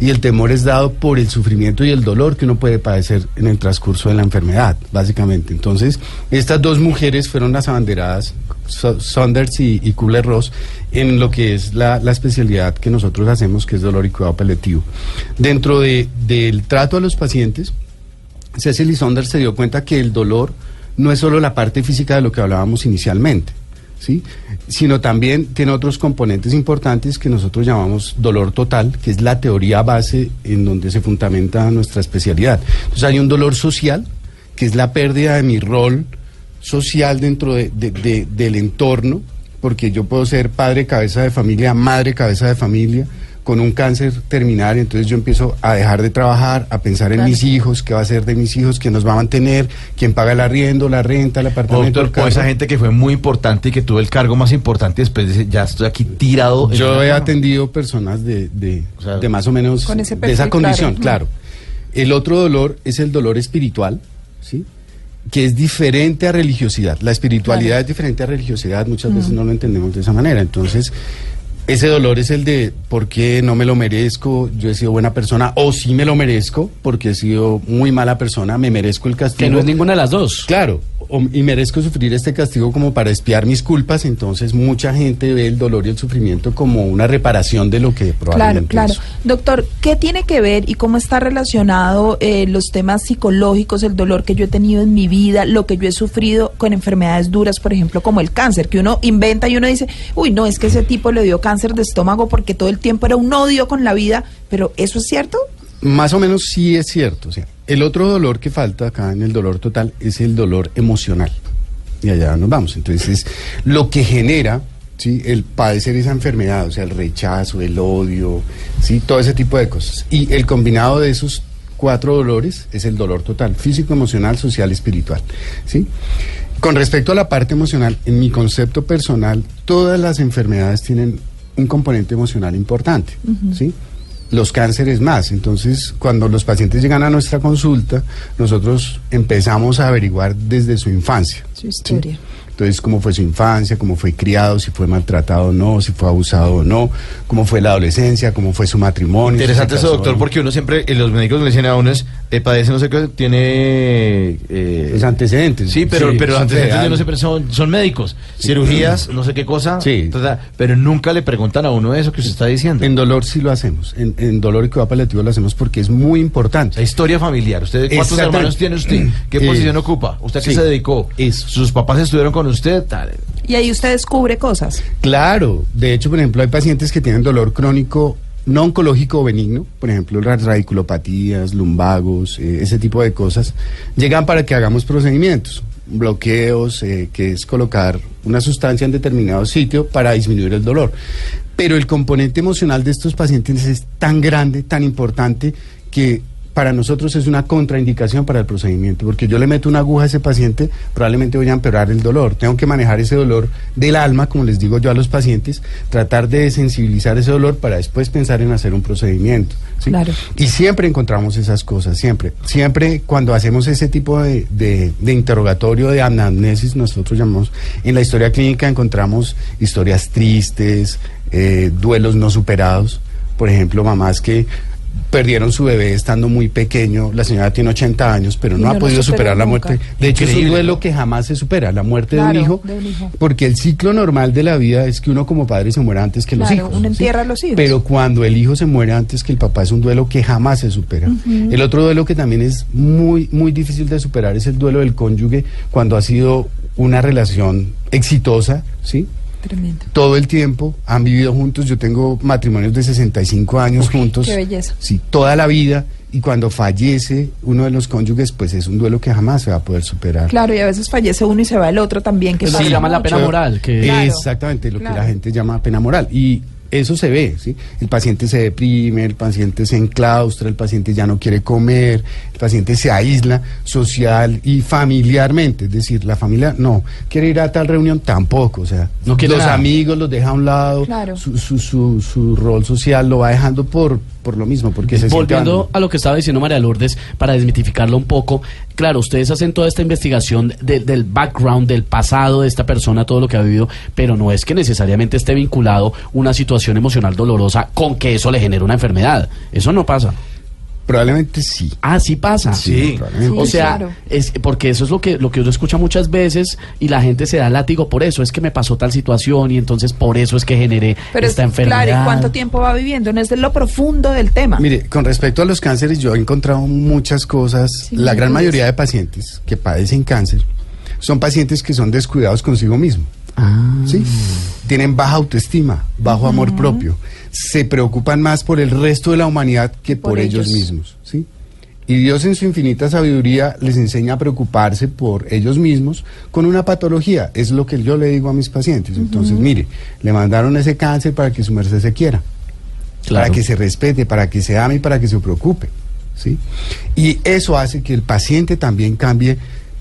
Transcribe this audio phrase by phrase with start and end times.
[0.00, 3.26] Y el temor es dado por el sufrimiento y el dolor que uno puede padecer
[3.34, 5.52] en el transcurso de la enfermedad, básicamente.
[5.52, 5.98] Entonces,
[6.30, 8.32] estas dos mujeres fueron las abanderadas,
[9.00, 10.52] Saunders y, y Kubler-Ross,
[10.92, 14.84] en lo que es la, especialidad que nosotros hacemos, que es dolor y cuidado paliativo.
[15.36, 17.72] Dentro de- del trato a los pacientes,
[18.56, 20.52] Cecil y Saunders se dio cuenta que el dolor
[20.96, 23.52] no es solo la parte física de lo que hablábamos inicialmente,
[23.98, 24.22] ¿sí?
[24.68, 29.82] sino también tiene otros componentes importantes que nosotros llamamos dolor total, que es la teoría
[29.82, 32.60] base en donde se fundamenta nuestra especialidad.
[32.84, 34.06] Entonces hay un dolor social,
[34.56, 36.04] que es la pérdida de mi rol
[36.60, 39.22] social dentro de- de- de- del entorno,
[39.60, 43.06] porque yo puedo ser padre cabeza de familia, madre cabeza de familia,
[43.48, 47.44] con un cáncer terminal, entonces yo empiezo a dejar de trabajar, a pensar en mis
[47.44, 50.32] hijos, qué va a ser de mis hijos, quién nos va a mantener, quién paga
[50.32, 52.00] el arriendo, la renta, el apartamento.
[52.00, 52.28] Doctor, el o carro.
[52.28, 55.28] esa gente que fue muy importante y que tuvo el cargo más importante y después
[55.28, 56.70] dice, ya estoy aquí tirado.
[56.70, 57.22] en Yo he cama".
[57.22, 60.96] atendido personas de, de, O sea, de más o menos con ese de esa condición,
[60.96, 61.24] claro.
[61.24, 61.28] claro.
[61.94, 63.98] El otro dolor es el dolor espiritual,
[64.42, 64.66] ¿sí?
[65.30, 66.98] que es diferente a religiosidad.
[67.00, 70.42] La espiritualidad es diferente a religiosidad, muchas veces no lo entendemos de esa manera.
[70.42, 70.92] Entonces,
[71.68, 75.12] ese dolor es el de por qué no me lo merezco, yo he sido buena
[75.14, 79.16] persona, o sí me lo merezco, porque he sido muy mala persona, me merezco el
[79.16, 79.46] castigo.
[79.46, 80.44] Que no es ninguna de las dos.
[80.46, 85.34] Claro, o- y merezco sufrir este castigo como para espiar mis culpas, entonces mucha gente
[85.34, 88.92] ve el dolor y el sufrimiento como una reparación de lo que Claro, probablemente claro.
[88.94, 89.00] es.
[89.24, 94.24] Doctor, ¿qué tiene que ver y cómo está relacionado eh, los temas psicológicos, el dolor
[94.24, 97.60] que yo he tenido en mi vida, lo que yo he sufrido con enfermedades duras,
[97.60, 100.68] por ejemplo, como el cáncer, que uno inventa y uno dice, uy, no, es que
[100.68, 103.84] ese tipo le dio cáncer de estómago porque todo el tiempo era un odio con
[103.84, 105.38] la vida, pero ¿eso es cierto?
[105.80, 107.30] Más o menos sí es cierto.
[107.66, 111.30] El otro dolor que falta acá en el dolor total es el dolor emocional.
[112.02, 112.76] Y allá nos vamos.
[112.76, 113.26] Entonces, es
[113.64, 114.62] lo que genera
[114.96, 115.22] ¿sí?
[115.24, 118.42] el padecer esa enfermedad, o sea, el rechazo, el odio,
[118.82, 119.00] ¿sí?
[119.00, 120.06] todo ese tipo de cosas.
[120.10, 121.42] Y el combinado de esos
[121.76, 125.22] cuatro dolores es el dolor total, físico, emocional, social, espiritual.
[125.64, 125.86] ¿sí?
[126.60, 131.20] Con respecto a la parte emocional, en mi concepto personal, todas las enfermedades tienen
[131.58, 133.18] un componente emocional importante.
[133.52, 133.74] ¿sí?
[134.30, 135.32] los cánceres más.
[135.32, 138.02] Entonces, cuando los pacientes llegan a nuestra consulta,
[138.38, 141.44] nosotros empezamos a averiguar desde su infancia.
[141.54, 141.68] Su ¿sí?
[141.68, 142.18] historia.
[142.50, 146.08] Entonces, cómo fue su infancia, cómo fue criado, si fue maltratado o no, si fue
[146.08, 146.90] abusado o no,
[147.28, 149.40] cómo fue la adolescencia, cómo fue su matrimonio.
[149.40, 152.40] Interesante eso, doctor, porque uno siempre, eh, los médicos le dicen a uno es, eh,
[152.40, 154.38] padece no sé qué, tiene...
[154.48, 155.70] eh, Los antecedentes.
[155.70, 158.16] Sí, pero, Sí, pero sí, antecedentes yo no sé, pero son, son médicos.
[158.38, 159.80] Cirugías, no sé qué cosa.
[159.80, 160.10] Sí.
[160.12, 162.84] ta, pero nunca le preguntan a uno eso que usted está diciendo.
[162.84, 163.94] En dolor sí lo hacemos.
[163.96, 166.76] En, en dolor y cuidado paliativo lo hacemos porque es muy importante.
[166.76, 167.62] La historia familiar.
[167.62, 169.06] ¿Usted cuántos hermanos tiene usted?
[169.30, 170.18] ¿Qué Eh, posición ocupa?
[170.20, 170.56] ¿Usted a qué sí.
[170.56, 171.08] se dedicó?
[171.16, 171.48] Eso.
[171.48, 172.84] ¿Sus papás estuvieron con usted?
[172.84, 173.10] Tal.
[173.46, 174.82] Y ahí usted descubre cosas.
[175.00, 178.16] Claro, de hecho, por ejemplo, hay pacientes que tienen dolor crónico
[178.48, 183.52] no oncológico o benigno, por ejemplo, las radiculopatías, lumbagos, eh, ese tipo de cosas,
[183.94, 189.86] llegan para que hagamos procedimientos, bloqueos, eh, que es colocar una sustancia en determinado sitio
[189.86, 190.92] para disminuir el dolor.
[191.56, 195.52] Pero el componente emocional de estos pacientes es tan grande, tan importante,
[195.90, 196.22] que
[196.54, 200.06] para nosotros es una contraindicación para el procedimiento, porque yo le meto una aguja a
[200.06, 202.34] ese paciente, probablemente voy a empeorar el dolor.
[202.34, 206.28] Tengo que manejar ese dolor del alma, como les digo yo a los pacientes, tratar
[206.28, 209.54] de sensibilizar ese dolor para después pensar en hacer un procedimiento.
[209.78, 209.90] ¿sí?
[209.90, 210.12] Claro.
[210.36, 212.32] Y siempre encontramos esas cosas, siempre.
[212.44, 217.52] Siempre cuando hacemos ese tipo de, de- de interrogatorio, de anamnesis, nosotros llamamos,
[217.84, 220.98] en la historia clínica encontramos historias tristes,
[221.30, 223.00] eh, duelos no superados.
[223.36, 224.46] Por ejemplo, mamás que
[225.10, 228.78] perdieron su bebé estando muy pequeño, la señora tiene 80 años, pero no, no ha
[228.78, 229.68] podido superar la nunca.
[229.68, 229.84] muerte.
[229.98, 232.60] De hecho, es un duelo que jamás se supera, la muerte Claro, de, un hijo,
[232.64, 233.10] de un hijo.
[233.18, 236.26] porque el ciclo normal de la vida es que uno como padre se muera antes
[236.26, 236.68] que los hijos.
[236.70, 236.86] uno ¿sí?
[236.86, 237.56] entierra a los hijos.
[237.56, 240.60] Pero cuando el hijo se muere antes que el papá es un duelo que jamás
[240.60, 241.08] se supera.
[241.26, 244.94] El otro duelo que también es muy, muy difícil de superar es el duelo del
[244.94, 249.06] cónyuge cuando ha sido una relación exitosa, ¿sí?
[249.40, 249.84] Tremendo.
[249.92, 254.26] todo el tiempo, han vivido juntos, yo tengo matrimonios de 65 años juntos.
[254.26, 254.74] qué belleza.
[254.78, 259.00] Sí, toda la vida, y cuando fallece uno de los cónyuges, pues es un duelo
[259.00, 260.28] que jamás se va a poder superar.
[260.28, 262.38] Claro, y a veces fallece uno y se va el otro también.
[262.38, 264.02] Que Es lo que pasa llaman la pena moral, que- Claro.
[264.10, 264.94] Exactamente, lo claro.
[264.94, 266.08] que la gente llama pena moral.
[266.10, 267.56] Y eso se ve, ¿sí?
[267.80, 272.02] El paciente se deprime, el paciente se enclaustra, el paciente ya no quiere comer,
[272.32, 275.66] el paciente se aísla social y familiarmente.
[275.66, 279.34] Es decir, la familia no quiere ir a tal reunión tampoco, o sea, No quiere
[279.34, 279.54] los nada.
[279.54, 281.16] amigos los deja a un lado, Claro.
[281.16, 285.08] su, su, su, su rol social lo va dejando por, por lo mismo, porque se
[285.08, 288.42] Volviendo a lo que estaba diciendo María Lourdes, para desmitificarlo un poco,
[288.74, 293.20] claro, ustedes hacen toda esta investigación de- del background, del pasado de esta persona, todo
[293.20, 297.70] lo que ha vivido, pero no es que necesariamente esté vinculado una situación emocional dolorosa
[297.72, 299.30] con que eso le genere una enfermedad.
[299.50, 300.12] Eso no pasa.
[300.88, 301.70] Probablemente sí.
[301.82, 302.52] Ah, sí pasa.
[302.54, 303.38] Sí, probablemente.
[303.40, 303.92] O Sí, sea, claro.
[304.10, 307.26] es porque eso es lo que lo que uno escucha muchas veces y la gente
[307.26, 310.36] se da látigo por eso, es que me pasó tal situación y entonces por eso
[310.36, 311.84] es que generé Pero es, esta enfermedad.
[311.84, 313.12] claro, ¿y cuánto tiempo va viviendo?
[313.12, 314.58] No es de lo profundo del tema.
[314.58, 317.70] Mire, con respecto a los cánceres, yo he encontrado muchas cosas.
[317.90, 320.42] Sí, la gran mayoría de pacientes que padecen cáncer
[321.00, 323.04] son pacientes que son descuidados consigo mismo.
[323.40, 323.84] Ah.
[323.86, 324.02] ¿sí?
[324.66, 326.96] Tienen baja autoestima, bajo amor propio.
[327.30, 330.46] Se preocupan más por el resto de la humanidad que Por por, ellos.
[330.48, 330.58] ellos.
[330.58, 331.24] mismos, ¿sí?
[331.86, 336.62] Y Dios en su infinita sabiduría les enseña a preocuparse por ellos mismos con una
[336.64, 337.30] patología.
[337.32, 338.98] Es lo que yo le digo a mis pacientes.
[338.98, 339.66] Entonces, mire,
[340.02, 342.20] le mandaron ese cáncer para que su merced se quiera
[343.06, 343.24] Claro.
[343.24, 345.70] para que se respete, para que se ame y para que se preocupe.
[346.14, 346.36] ¿sí?
[346.94, 349.38] Y eso hace que el paciente también cambie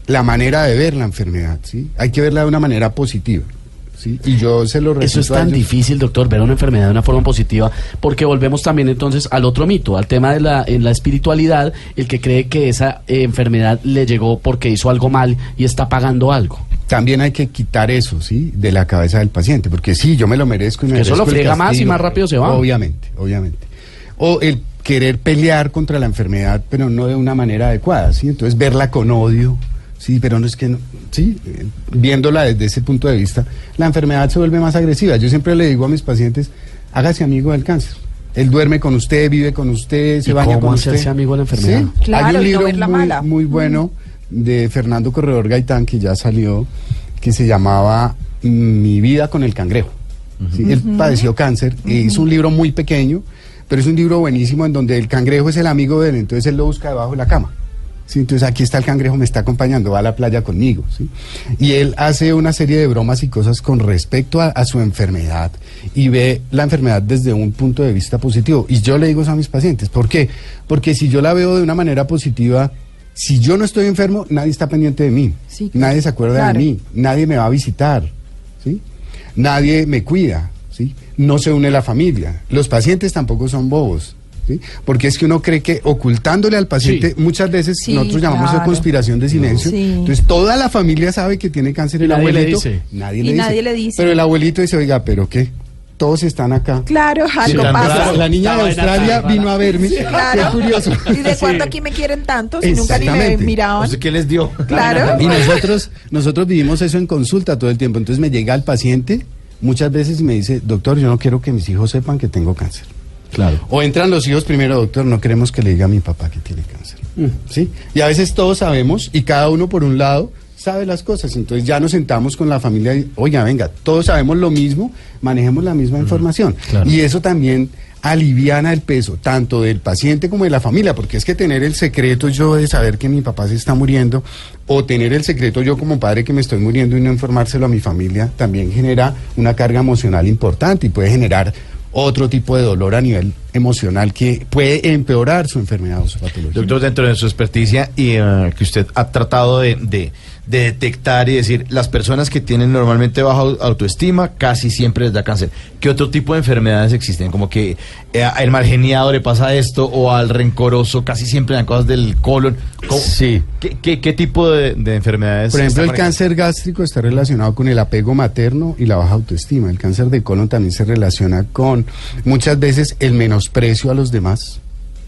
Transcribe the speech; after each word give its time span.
la 0.08 0.24
manera 0.24 0.64
de 0.64 0.76
ver 0.76 0.96
la 0.96 1.06
enfermedad. 1.06 1.60
¿sí? 1.64 1.90
Hay 1.98 2.12
que 2.12 2.22
verla 2.22 2.42
de 2.42 2.48
una 2.48 2.60
manera 2.60 2.94
positiva. 2.94 3.44
¿sí? 3.98 4.20
Y 4.26 4.38
yo 4.38 4.66
se 4.66 4.82
lo 4.82 5.00
Eso 5.00 5.20
es 5.20 5.28
tan 5.28 5.52
difícil, 5.52 6.00
doctor, 6.00 6.30
ver 6.30 6.42
una 6.42 6.54
enfermedad 6.54 6.86
de 6.86 6.92
una 6.92 7.04
forma 7.04 7.22
positiva, 7.22 7.70
porque 8.00 8.26
volvemos 8.26 8.64
también 8.64 8.90
entonces 8.90 9.28
al 9.32 9.46
otro 9.46 9.68
mito, 9.68 9.98
al 9.98 10.08
tema 10.08 10.34
de 10.34 10.40
la, 10.40 10.64
en 10.66 10.84
la 10.84 10.92
espiritualidad, 10.92 11.74
el 11.96 12.08
que 12.08 12.22
cree 12.22 12.48
que 12.48 12.70
esa 12.70 13.02
eh, 13.08 13.24
enfermedad 13.24 13.80
le 13.84 14.06
llegó 14.06 14.40
porque 14.40 14.70
hizo 14.70 14.90
algo 14.90 15.10
mal 15.10 15.38
y 15.58 15.66
está 15.66 15.90
pagando 15.90 16.32
algo. 16.32 16.66
También 16.88 17.20
hay 17.20 17.32
que 17.32 17.48
quitar 17.48 17.92
eso, 17.92 18.22
¿sí? 18.22 18.54
De 18.56 18.72
la 18.72 18.88
cabeza 18.88 19.20
del 19.20 19.28
paciente, 19.28 19.70
porque 19.70 19.94
sí, 19.94 20.16
yo 20.16 20.26
me 20.26 20.38
lo 20.38 20.46
merezco 20.46 20.86
y 20.86 20.90
me 20.90 20.96
Que 20.96 21.02
eso 21.02 21.18
lo 21.18 21.26
merezco 21.26 21.32
friega 21.32 21.56
más 21.58 21.78
y 21.78 21.86
más 21.86 22.00
rápido 22.00 22.28
se 22.28 22.38
va. 22.38 22.54
Obviamente, 22.54 23.10
obviamente. 23.18 23.68
O 24.18 24.40
el 24.40 24.62
querer 24.84 25.20
pelear 25.20 25.72
contra 25.72 26.00
la 26.00 26.06
enfermedad, 26.06 26.64
pero 26.70 26.90
no 26.90 27.08
de 27.08 27.16
una 27.16 27.36
manera 27.36 27.68
adecuada, 27.68 28.14
¿sí? 28.14 28.30
Entonces 28.30 28.58
verla 28.58 28.90
con 28.90 29.12
odio, 29.12 29.58
sí, 29.98 30.20
pero 30.20 30.40
no 30.40 30.46
es 30.48 30.56
que 30.56 30.70
no, 30.70 30.78
sí, 31.12 31.38
eh, 31.46 31.66
viéndola 31.92 32.44
desde 32.44 32.66
ese 32.66 32.82
punto 32.82 33.08
de 33.08 33.18
vista, 33.18 33.46
la 33.78 33.86
enfermedad 33.88 34.30
se 34.30 34.40
vuelve 34.40 34.60
más 34.60 34.76
agresiva. 34.76 35.18
Yo 35.18 35.30
siempre 35.30 35.56
le 35.56 35.68
digo 35.68 35.86
a 35.86 35.88
mis 35.90 36.02
pacientes, 36.02 36.50
hágase 36.94 37.24
amigo 37.24 37.52
del 37.52 37.64
cáncer. 37.64 37.94
Él 38.36 38.50
duerme 38.52 38.80
con 38.80 38.94
usted, 38.94 39.30
vive 39.32 39.52
con 39.52 39.70
usted, 39.70 40.22
se 40.22 40.30
¿Y 40.30 40.34
baña 40.34 40.56
cómo 40.56 40.68
con 40.68 40.74
hacerse 40.76 41.00
usted. 41.00 41.12
amigo 41.12 41.34
de 41.34 41.38
la 41.38 41.44
enfermedad? 41.44 41.82
Sí, 41.82 42.04
Claro, 42.06 42.26
Hay 42.28 42.36
un 42.36 42.44
libro 42.44 42.62
muy, 42.68 42.74
mala. 42.88 43.22
muy 43.24 43.46
bueno 43.46 43.90
de 44.30 44.70
Fernando 44.70 45.12
Corredor 45.12 45.48
Gaitán 45.48 45.86
que 45.86 45.98
ya 46.00 46.16
salió, 46.16 46.68
que 47.20 47.32
se 47.32 47.48
llamaba 47.48 48.16
Mi 48.44 49.02
vida 49.02 49.30
con 49.30 49.44
el 49.44 49.54
cangrejo. 49.56 49.90
Sí, 50.56 50.72
Él 50.72 50.82
padeció 51.00 51.34
cáncer 51.34 51.76
e 51.88 51.94
hizo 51.96 52.22
un 52.22 52.30
libro 52.30 52.52
muy 52.52 52.72
pequeño, 52.72 53.24
pero 53.68 53.82
es 53.82 53.88
un 53.88 53.96
libro 53.96 54.20
buenísimo 54.20 54.68
en 54.68 54.74
donde 54.74 55.00
el 55.00 55.08
cangrejo 55.08 55.50
es 55.50 55.58
el 55.58 55.66
amigo 55.66 56.00
de 56.00 56.10
él, 56.10 56.16
entonces 56.18 56.46
él 56.46 56.58
lo 56.58 56.66
busca 56.66 56.90
debajo 56.90 57.12
de 57.12 57.18
la 57.18 57.26
cama. 57.26 57.52
Sí, 58.08 58.20
entonces 58.20 58.48
aquí 58.48 58.64
está 58.64 58.78
el 58.78 58.86
cangrejo, 58.86 59.18
me 59.18 59.26
está 59.26 59.42
acompañando, 59.42 59.92
va 59.92 60.00
a 60.00 60.02
la 60.02 60.16
playa 60.16 60.42
conmigo. 60.42 60.84
¿sí? 60.98 61.10
Y 61.60 61.74
él 61.74 61.94
hace 61.98 62.34
una 62.34 62.54
serie 62.54 62.78
de 62.78 62.88
bromas 62.88 63.22
y 63.22 63.28
cosas 63.28 63.62
con 63.62 63.80
respecto 63.80 64.40
a, 64.42 64.48
a 64.48 64.64
su 64.66 64.80
enfermedad 64.80 65.52
y 65.94 66.08
ve 66.08 66.42
la 66.52 66.64
enfermedad 66.64 67.02
desde 67.02 67.34
un 67.34 67.52
punto 67.52 67.84
de 67.84 67.92
vista 67.92 68.18
positivo. 68.18 68.66
Y 68.70 68.80
yo 68.82 68.98
le 68.98 69.08
digo 69.08 69.22
eso 69.24 69.32
a 69.32 69.36
mis 69.36 69.50
pacientes. 69.50 69.90
¿Por 69.90 70.08
qué? 70.08 70.30
Porque 70.68 70.96
si 70.96 71.10
yo 71.10 71.22
la 71.22 71.34
veo 71.34 71.58
de 71.58 71.64
una 71.64 71.76
manera 71.76 72.08
positiva, 72.08 72.72
si 73.14 73.40
yo 73.40 73.58
no 73.58 73.66
estoy 73.66 73.88
enfermo, 73.88 74.26
nadie 74.30 74.52
está 74.52 74.70
pendiente 74.70 75.04
de 75.04 75.12
mí. 75.12 75.34
Sí, 75.50 75.70
claro. 75.70 75.88
Nadie 75.88 76.02
se 76.02 76.10
acuerda 76.10 76.36
Claro. 76.38 76.60
de 76.60 76.66
mí. 76.66 76.80
Nadie 76.94 77.28
me 77.28 77.36
va 77.36 77.46
a 77.46 77.50
visitar. 77.50 78.10
¿sí? 78.64 78.82
Nadie 79.36 79.86
me 79.86 80.04
cuida. 80.04 80.52
¿sí? 80.72 80.96
No 81.18 81.40
se 81.40 81.52
une 81.52 81.72
la 81.72 81.82
familia. 81.82 82.42
Los 82.50 82.68
pacientes 82.68 83.12
tampoco 83.14 83.48
son 83.50 83.70
bobos. 83.70 84.16
¿Sí? 84.48 84.60
Porque 84.86 85.08
es 85.08 85.18
que 85.18 85.26
uno 85.26 85.42
cree 85.42 85.62
que 85.62 85.82
ocultándole 85.84 86.58
al 86.58 86.68
paciente, 86.68 87.10
Sí. 87.10 87.16
muchas 87.22 87.52
veces 87.52 87.78
Sí, 87.84 87.94
nosotros 87.94 88.22
llamamos 88.22 88.46
eso 88.46 88.54
claro. 88.54 88.66
conspiración 88.66 89.20
de 89.20 89.30
silencio. 89.30 89.70
Sí. 89.72 89.94
Entonces 89.98 90.26
toda 90.26 90.56
la 90.56 90.70
familia 90.70 91.12
sabe 91.12 91.38
que 91.38 91.50
tiene 91.50 91.74
cáncer 91.74 92.02
Y 92.02 92.04
el 92.06 92.10
nadie 92.10 92.24
le 92.24 92.30
abuelito. 92.40 92.58
dice. 92.58 92.82
Nadie, 92.92 93.20
Y 93.20 93.24
le, 93.28 93.34
nadie 93.34 93.52
dice. 93.58 93.64
le 93.64 93.74
dice. 93.74 93.96
Pero 93.98 94.12
el 94.12 94.20
abuelito 94.20 94.62
dice, 94.62 94.78
oiga, 94.78 95.04
¿pero 95.04 95.28
qué? 95.30 95.50
Todos 95.98 96.22
están 96.22 96.54
acá. 96.54 96.84
Claro, 96.86 97.26
algo 97.40 97.64
pasa. 97.64 98.14
La 98.14 98.30
niña 98.30 98.56
de 98.56 98.62
Australia 98.62 99.22
vino 99.22 99.50
a 99.50 99.58
verme. 99.58 99.90
Claro. 99.90 100.44
Qué 100.52 100.58
curioso. 100.60 100.92
¿Y 101.10 101.24
de 101.24 101.34
Sí. 101.34 101.38
cuándo 101.40 101.64
aquí 101.64 101.82
me 101.82 101.92
quieren 101.92 102.22
tanto 102.24 102.62
si 102.62 102.74
nunca 102.74 103.00
ni 103.00 103.10
me 103.10 103.36
miraban? 103.38 103.82
No 103.82 103.88
sé 103.90 103.98
qué 103.98 104.12
les 104.12 104.28
dio. 104.28 104.52
Claro. 104.68 105.20
Y 105.20 105.26
nosotros, 105.26 105.90
nosotros 106.12 106.46
vivimos 106.46 106.84
eso 106.84 107.00
en 107.00 107.08
consulta 107.08 107.58
todo 107.58 107.72
el 107.72 107.80
tiempo. 107.80 107.98
Entonces 107.98 108.20
me 108.20 108.30
llega 108.30 108.54
el 108.54 108.62
paciente 108.62 109.26
muchas 109.60 109.92
veces 109.92 110.20
y 110.20 110.24
me 110.24 110.34
dice, 110.36 110.62
doctor, 110.64 111.00
yo 111.00 111.08
no 111.08 111.18
quiero 111.18 111.42
que 111.42 111.52
mis 111.52 111.68
hijos 111.68 111.90
sepan 111.90 112.20
que 112.20 112.28
tengo 112.28 112.54
cáncer. 112.54 112.86
Claro. 113.32 113.60
O 113.70 113.82
entran 113.82 114.10
los 114.10 114.28
hijos 114.28 114.44
primero, 114.44 114.76
doctor, 114.76 115.06
no 115.06 115.20
queremos 115.22 115.52
que 115.52 115.62
le 115.62 115.72
diga 115.72 115.86
a 115.86 115.90
mi 115.90 116.00
papá 116.00 116.30
que 116.30 116.40
tiene 116.40 116.64
cáncer. 116.64 117.00
¿Sí? 117.50 117.70
Y 117.94 118.02
a 118.02 118.08
veces 118.08 118.34
todos 118.34 118.60
sabemos 118.60 119.10
y 119.12 119.24
cada 119.24 119.50
uno 119.50 119.68
por 119.70 119.84
un 119.84 119.98
lado 119.98 120.32
sabe 120.56 120.86
las 120.86 121.04
cosas. 121.04 121.36
Entonces 121.36 121.66
ya 121.66 121.80
nos 121.80 121.92
sentamos 121.92 122.36
con 122.36 122.50
la 122.50 122.60
familia 122.60 122.96
y, 122.96 123.12
oiga, 123.16 123.44
venga, 123.44 123.70
todos 123.84 124.08
sabemos 124.08 124.38
lo 124.38 124.52
mismo, 124.52 124.92
manejemos 125.22 125.64
la 125.64 125.74
misma 125.74 126.00
información. 126.00 126.56
claro. 126.70 126.90
Y 126.90 127.02
eso 127.02 127.22
también 127.22 127.70
aliviana 128.02 128.74
el 128.74 128.82
peso, 128.82 129.18
tanto 129.22 129.62
del 129.62 129.80
paciente 129.80 130.30
como 130.30 130.44
de 130.44 130.50
la 130.50 130.60
familia, 130.60 130.96
porque 130.96 131.18
es 131.18 131.26
que 131.26 131.36
tener 131.36 131.64
el 131.64 131.76
secreto 131.76 132.30
yo 132.30 132.56
de 132.56 132.68
saber 132.68 132.98
que 132.98 133.10
mi 133.10 133.22
papá 133.22 133.48
se 133.48 133.56
está 133.56 133.74
muriendo, 133.74 134.24
o 134.68 134.86
tener 134.86 135.14
el 135.14 135.24
secreto 135.24 135.62
yo 135.62 135.78
como 135.78 136.00
padre 136.00 136.24
que 136.24 136.34
me 136.34 136.42
estoy 136.42 136.60
muriendo 136.60 136.98
y 136.98 137.02
no 137.02 137.12
informárselo 137.12 137.66
a 137.66 137.70
mi 137.70 137.80
familia, 137.80 138.30
también 138.36 138.72
genera 138.72 139.14
una 139.36 139.56
carga 139.56 139.80
emocional 139.80 140.28
importante 140.28 140.88
y 140.88 140.90
puede 140.90 141.10
generar 141.10 141.54
otro 141.92 142.30
tipo 142.30 142.56
de 142.58 142.64
dolor 142.64 142.96
a 142.96 143.02
nivel 143.02 143.34
emocional 143.54 144.14
que 144.14 144.46
puede 144.50 144.92
empeorar 144.94 145.48
su 145.48 145.60
enfermedad 145.60 146.02
o 146.02 146.08
su 146.08 146.20
patología. 146.20 146.52
Doctor, 146.54 146.80
dentro 146.82 147.08
de 147.08 147.16
su 147.16 147.26
experticia 147.26 147.90
y 147.96 148.12
eh, 148.12 148.54
que 148.58 148.64
usted 148.64 148.88
ha 148.94 149.10
tratado 149.12 149.60
de, 149.60 149.76
de- 149.76 150.12
de 150.48 150.60
detectar 150.60 151.28
y 151.28 151.36
decir, 151.36 151.66
las 151.70 151.90
personas 151.90 152.30
que 152.30 152.40
tienen 152.40 152.72
normalmente 152.72 153.22
baja 153.22 153.42
au- 153.42 153.58
autoestima 153.60 154.30
casi 154.30 154.70
siempre 154.70 155.04
les 155.06 155.14
da 155.14 155.24
cáncer. 155.24 155.50
¿Qué 155.82 155.90
otro 155.90 156.10
tipo 156.10 156.34
de 156.34 156.40
enfermedades 156.40 156.94
existen? 156.94 157.32
Como 157.32 157.50
que 157.50 157.76
eh, 158.14 158.24
al 158.24 158.50
mal 158.50 158.64
geniado 158.66 159.12
le 159.12 159.20
pasa 159.20 159.54
esto 159.54 159.86
o 159.86 160.12
al 160.14 160.30
rencoroso 160.30 161.04
casi 161.04 161.26
siempre 161.26 161.56
dan 161.58 161.66
cosas 161.66 161.86
del 161.88 162.16
colon. 162.22 162.56
¿Cómo- 162.88 163.02
Sí. 163.02 163.44
¿Qué, 163.60 163.78
qué- 163.82 164.00
qué 164.00 164.14
tipo 164.14 164.50
de, 164.50 164.74
de 164.76 164.96
enfermedades? 164.96 165.52
Por 165.52 165.60
ejemplo, 165.60 165.84
el 165.84 165.90
cáncer 165.98 166.34
gástrico 166.36 166.82
está 166.82 167.02
relacionado 167.02 167.54
con 167.54 167.68
el 167.68 167.78
apego 167.78 168.16
materno 168.16 168.76
y 168.80 168.86
la 168.86 168.96
baja 168.96 169.16
autoestima. 169.16 169.70
El 169.70 169.78
cáncer 169.78 170.08
de 170.08 170.24
colon 170.24 170.48
también 170.48 170.72
se 170.72 170.86
relaciona 170.86 171.44
con 171.52 171.86
muchas 172.24 172.58
veces 172.58 172.96
el 173.02 173.12
menosprecio 173.14 173.92
a 173.92 173.94
los 173.94 174.12
demás, 174.12 174.62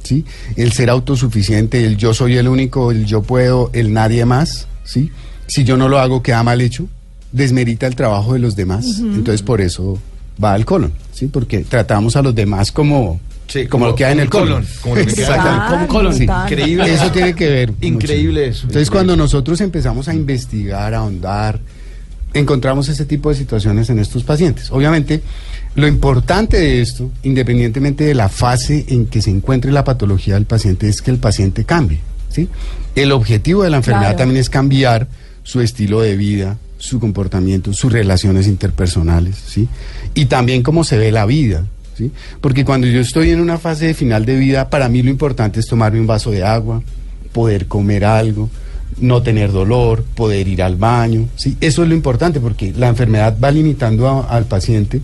¿sí? 0.03 0.25
El 0.57 0.73
ser 0.73 0.89
autosuficiente, 0.89 1.85
el 1.85 1.95
yo 1.95 2.13
soy 2.13 2.35
el 2.35 2.47
único, 2.49 2.91
el 2.91 3.05
yo 3.05 3.21
puedo, 3.21 3.69
el 3.73 3.93
nadie 3.93 4.25
más, 4.25 4.67
¿sí? 4.83 5.11
Si 5.49 5.63
yo 5.65 5.75
no 5.77 5.89
lo 5.89 5.99
hago, 5.99 6.23
queda 6.23 6.41
mal 6.43 6.61
hecho, 6.61 6.87
desmerita 7.31 7.85
el 7.87 7.95
trabajo 7.95 8.33
de 8.33 8.39
los 8.39 8.55
demás. 8.55 8.99
Entonces, 8.99 9.41
por 9.41 9.59
eso 9.61 9.99
va 10.43 10.53
al 10.53 10.63
colon, 10.65 10.93
¿sí? 11.11 11.27
Porque 11.27 11.59
tratamos 11.59 12.15
a 12.15 12.21
los 12.21 12.33
demás 12.33 12.71
como, 12.71 13.19
Sí, 13.47 13.65
como, 13.65 13.69
como- 13.69 13.85
lo 13.87 13.95
que 13.95 14.05
hay 14.05 14.13
en 14.13 14.19
el 14.21 14.29
colon. 14.29 14.47
colon, 14.63 14.67
como 14.81 14.95
lo 14.95 15.05
que 15.05 15.13
queda 15.13 15.25
en 15.25 15.31
el 15.31 15.37
Exactamente. 15.37 15.75
Como 15.75 15.87
colon. 15.87 16.13
Sí. 16.15 16.23
Increíble. 16.23 16.93
Eso 16.93 17.11
tiene 17.11 17.33
que 17.35 17.49
ver. 17.49 17.71
mucho. 17.71 17.85
Increíble 17.87 18.47
eso. 18.47 18.67
Entonces, 18.67 18.89
cuando 18.89 19.15
nosotros 19.17 19.59
empezamos 19.61 20.07
a 20.07 20.13
investigar, 20.13 20.93
a 20.93 20.99
ahondar, 20.99 21.59
encontramos 22.33 22.87
ese 22.89 23.05
tipo 23.05 23.29
de 23.29 23.35
situaciones 23.35 23.89
en 23.89 23.99
estos 23.99 24.23
pacientes. 24.23 24.71
Obviamente, 24.71 25.21
lo 25.75 25.87
importante 25.87 26.57
de 26.57 26.81
esto, 26.81 27.09
independientemente 27.23 28.03
de 28.03 28.13
la 28.13 28.29
fase 28.29 28.85
en 28.89 29.07
que 29.07 29.21
se 29.21 29.31
encuentre 29.31 29.71
la 29.71 29.83
patología 29.83 30.35
del 30.35 30.45
paciente, 30.45 30.87
es 30.87 31.01
que 31.01 31.09
el 31.11 31.17
paciente 31.17 31.63
cambie. 31.65 31.99
¿sí? 32.29 32.47
El 32.95 33.11
objetivo 33.11 33.63
de 33.63 33.71
la 33.71 33.77
enfermedad 33.77 34.09
Claro. 34.09 34.17
también 34.19 34.39
es 34.41 34.49
cambiar 34.49 35.07
su 35.49 35.61
estilo 35.61 36.01
de 36.01 36.15
vida, 36.15 36.59
su 36.77 36.99
comportamiento, 36.99 37.73
sus 37.73 37.91
relaciones 37.91 38.45
interpersonales, 38.45 39.35
¿sí? 39.35 39.67
Y 40.13 40.25
también 40.25 40.61
cómo 40.61 40.83
se 40.83 40.99
ve 40.99 41.11
la 41.11 41.25
vida, 41.25 41.65
¿sí? 41.97 42.11
Porque 42.39 42.63
cuando 42.63 42.85
yo 42.85 42.99
estoy 42.99 43.31
en 43.31 43.39
una 43.39 43.57
fase 43.57 43.87
de 43.87 43.93
final 43.95 44.25
de 44.27 44.35
vida, 44.35 44.69
para 44.69 44.89
mí 44.89 45.01
lo 45.01 45.09
importante 45.09 45.59
es 45.59 45.65
tomarme 45.65 45.99
un 45.99 46.05
vaso 46.05 46.29
de 46.29 46.43
agua, 46.43 46.83
poder 47.33 47.65
comer 47.65 48.05
algo, 48.05 48.47
no 48.99 49.23
tener 49.23 49.51
dolor, 49.51 50.03
poder 50.03 50.47
ir 50.47 50.61
al 50.61 50.75
baño, 50.75 51.27
¿sí? 51.35 51.57
Eso 51.61 51.81
es 51.81 51.89
lo 51.89 51.95
importante 51.95 52.39
porque 52.39 52.71
la 52.77 52.87
enfermedad 52.87 53.35
va 53.43 53.49
limitando 53.49 54.27
al 54.29 54.45
paciente, 54.45 55.01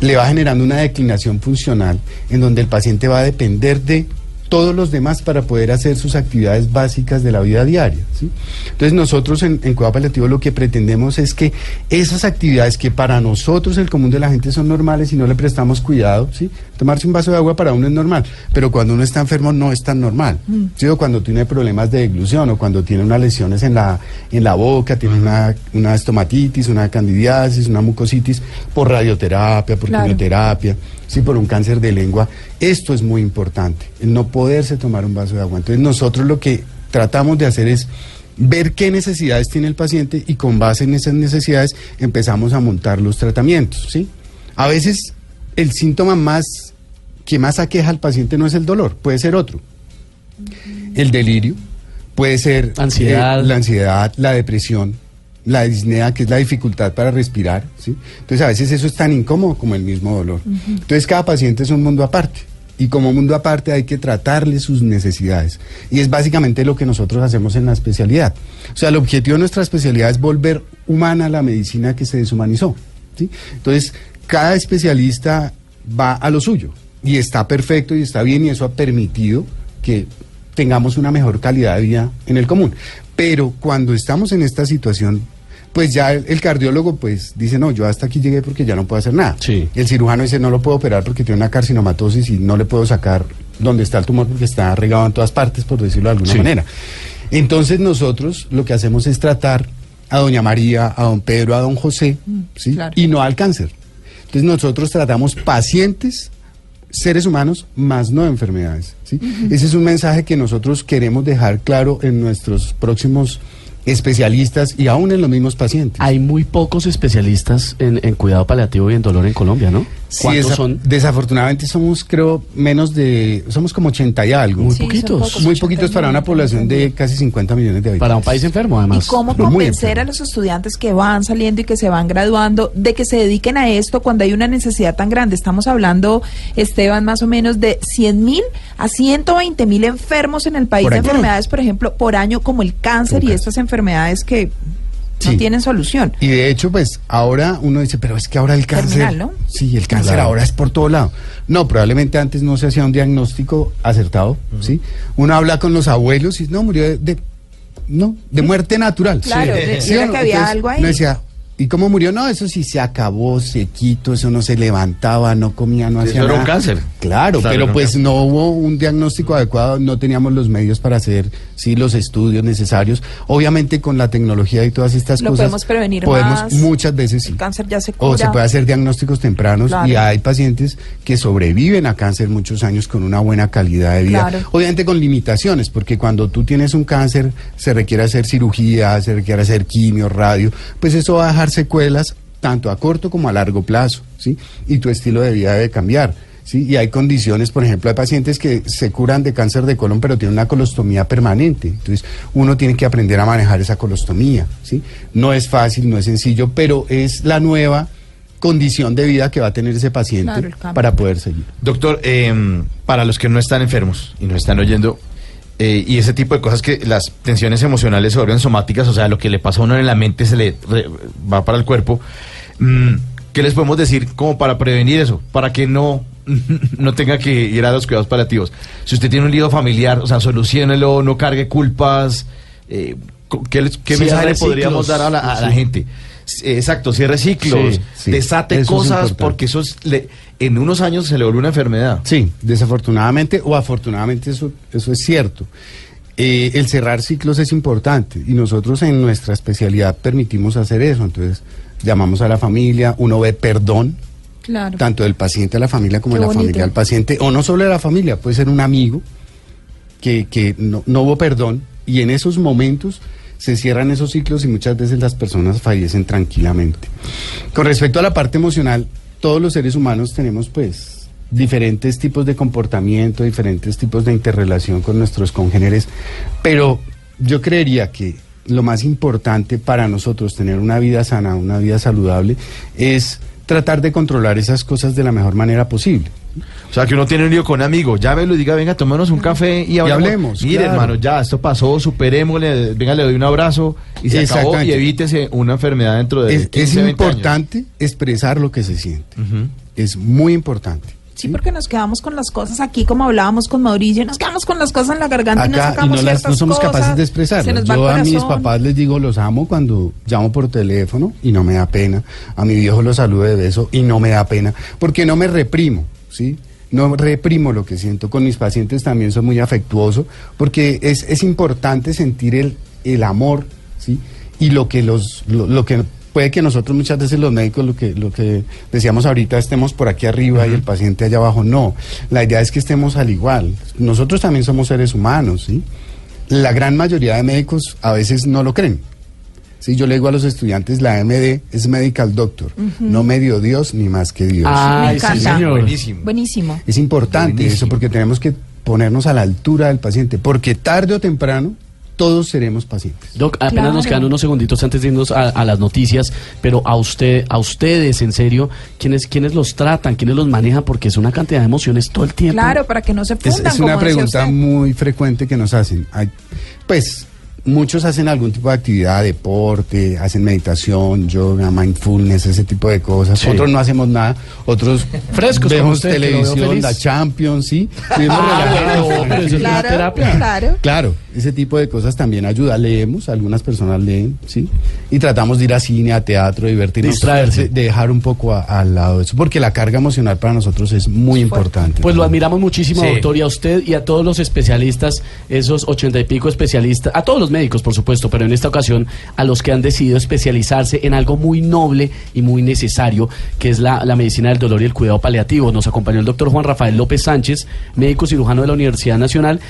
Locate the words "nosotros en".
8.92-9.60, 248.34-249.00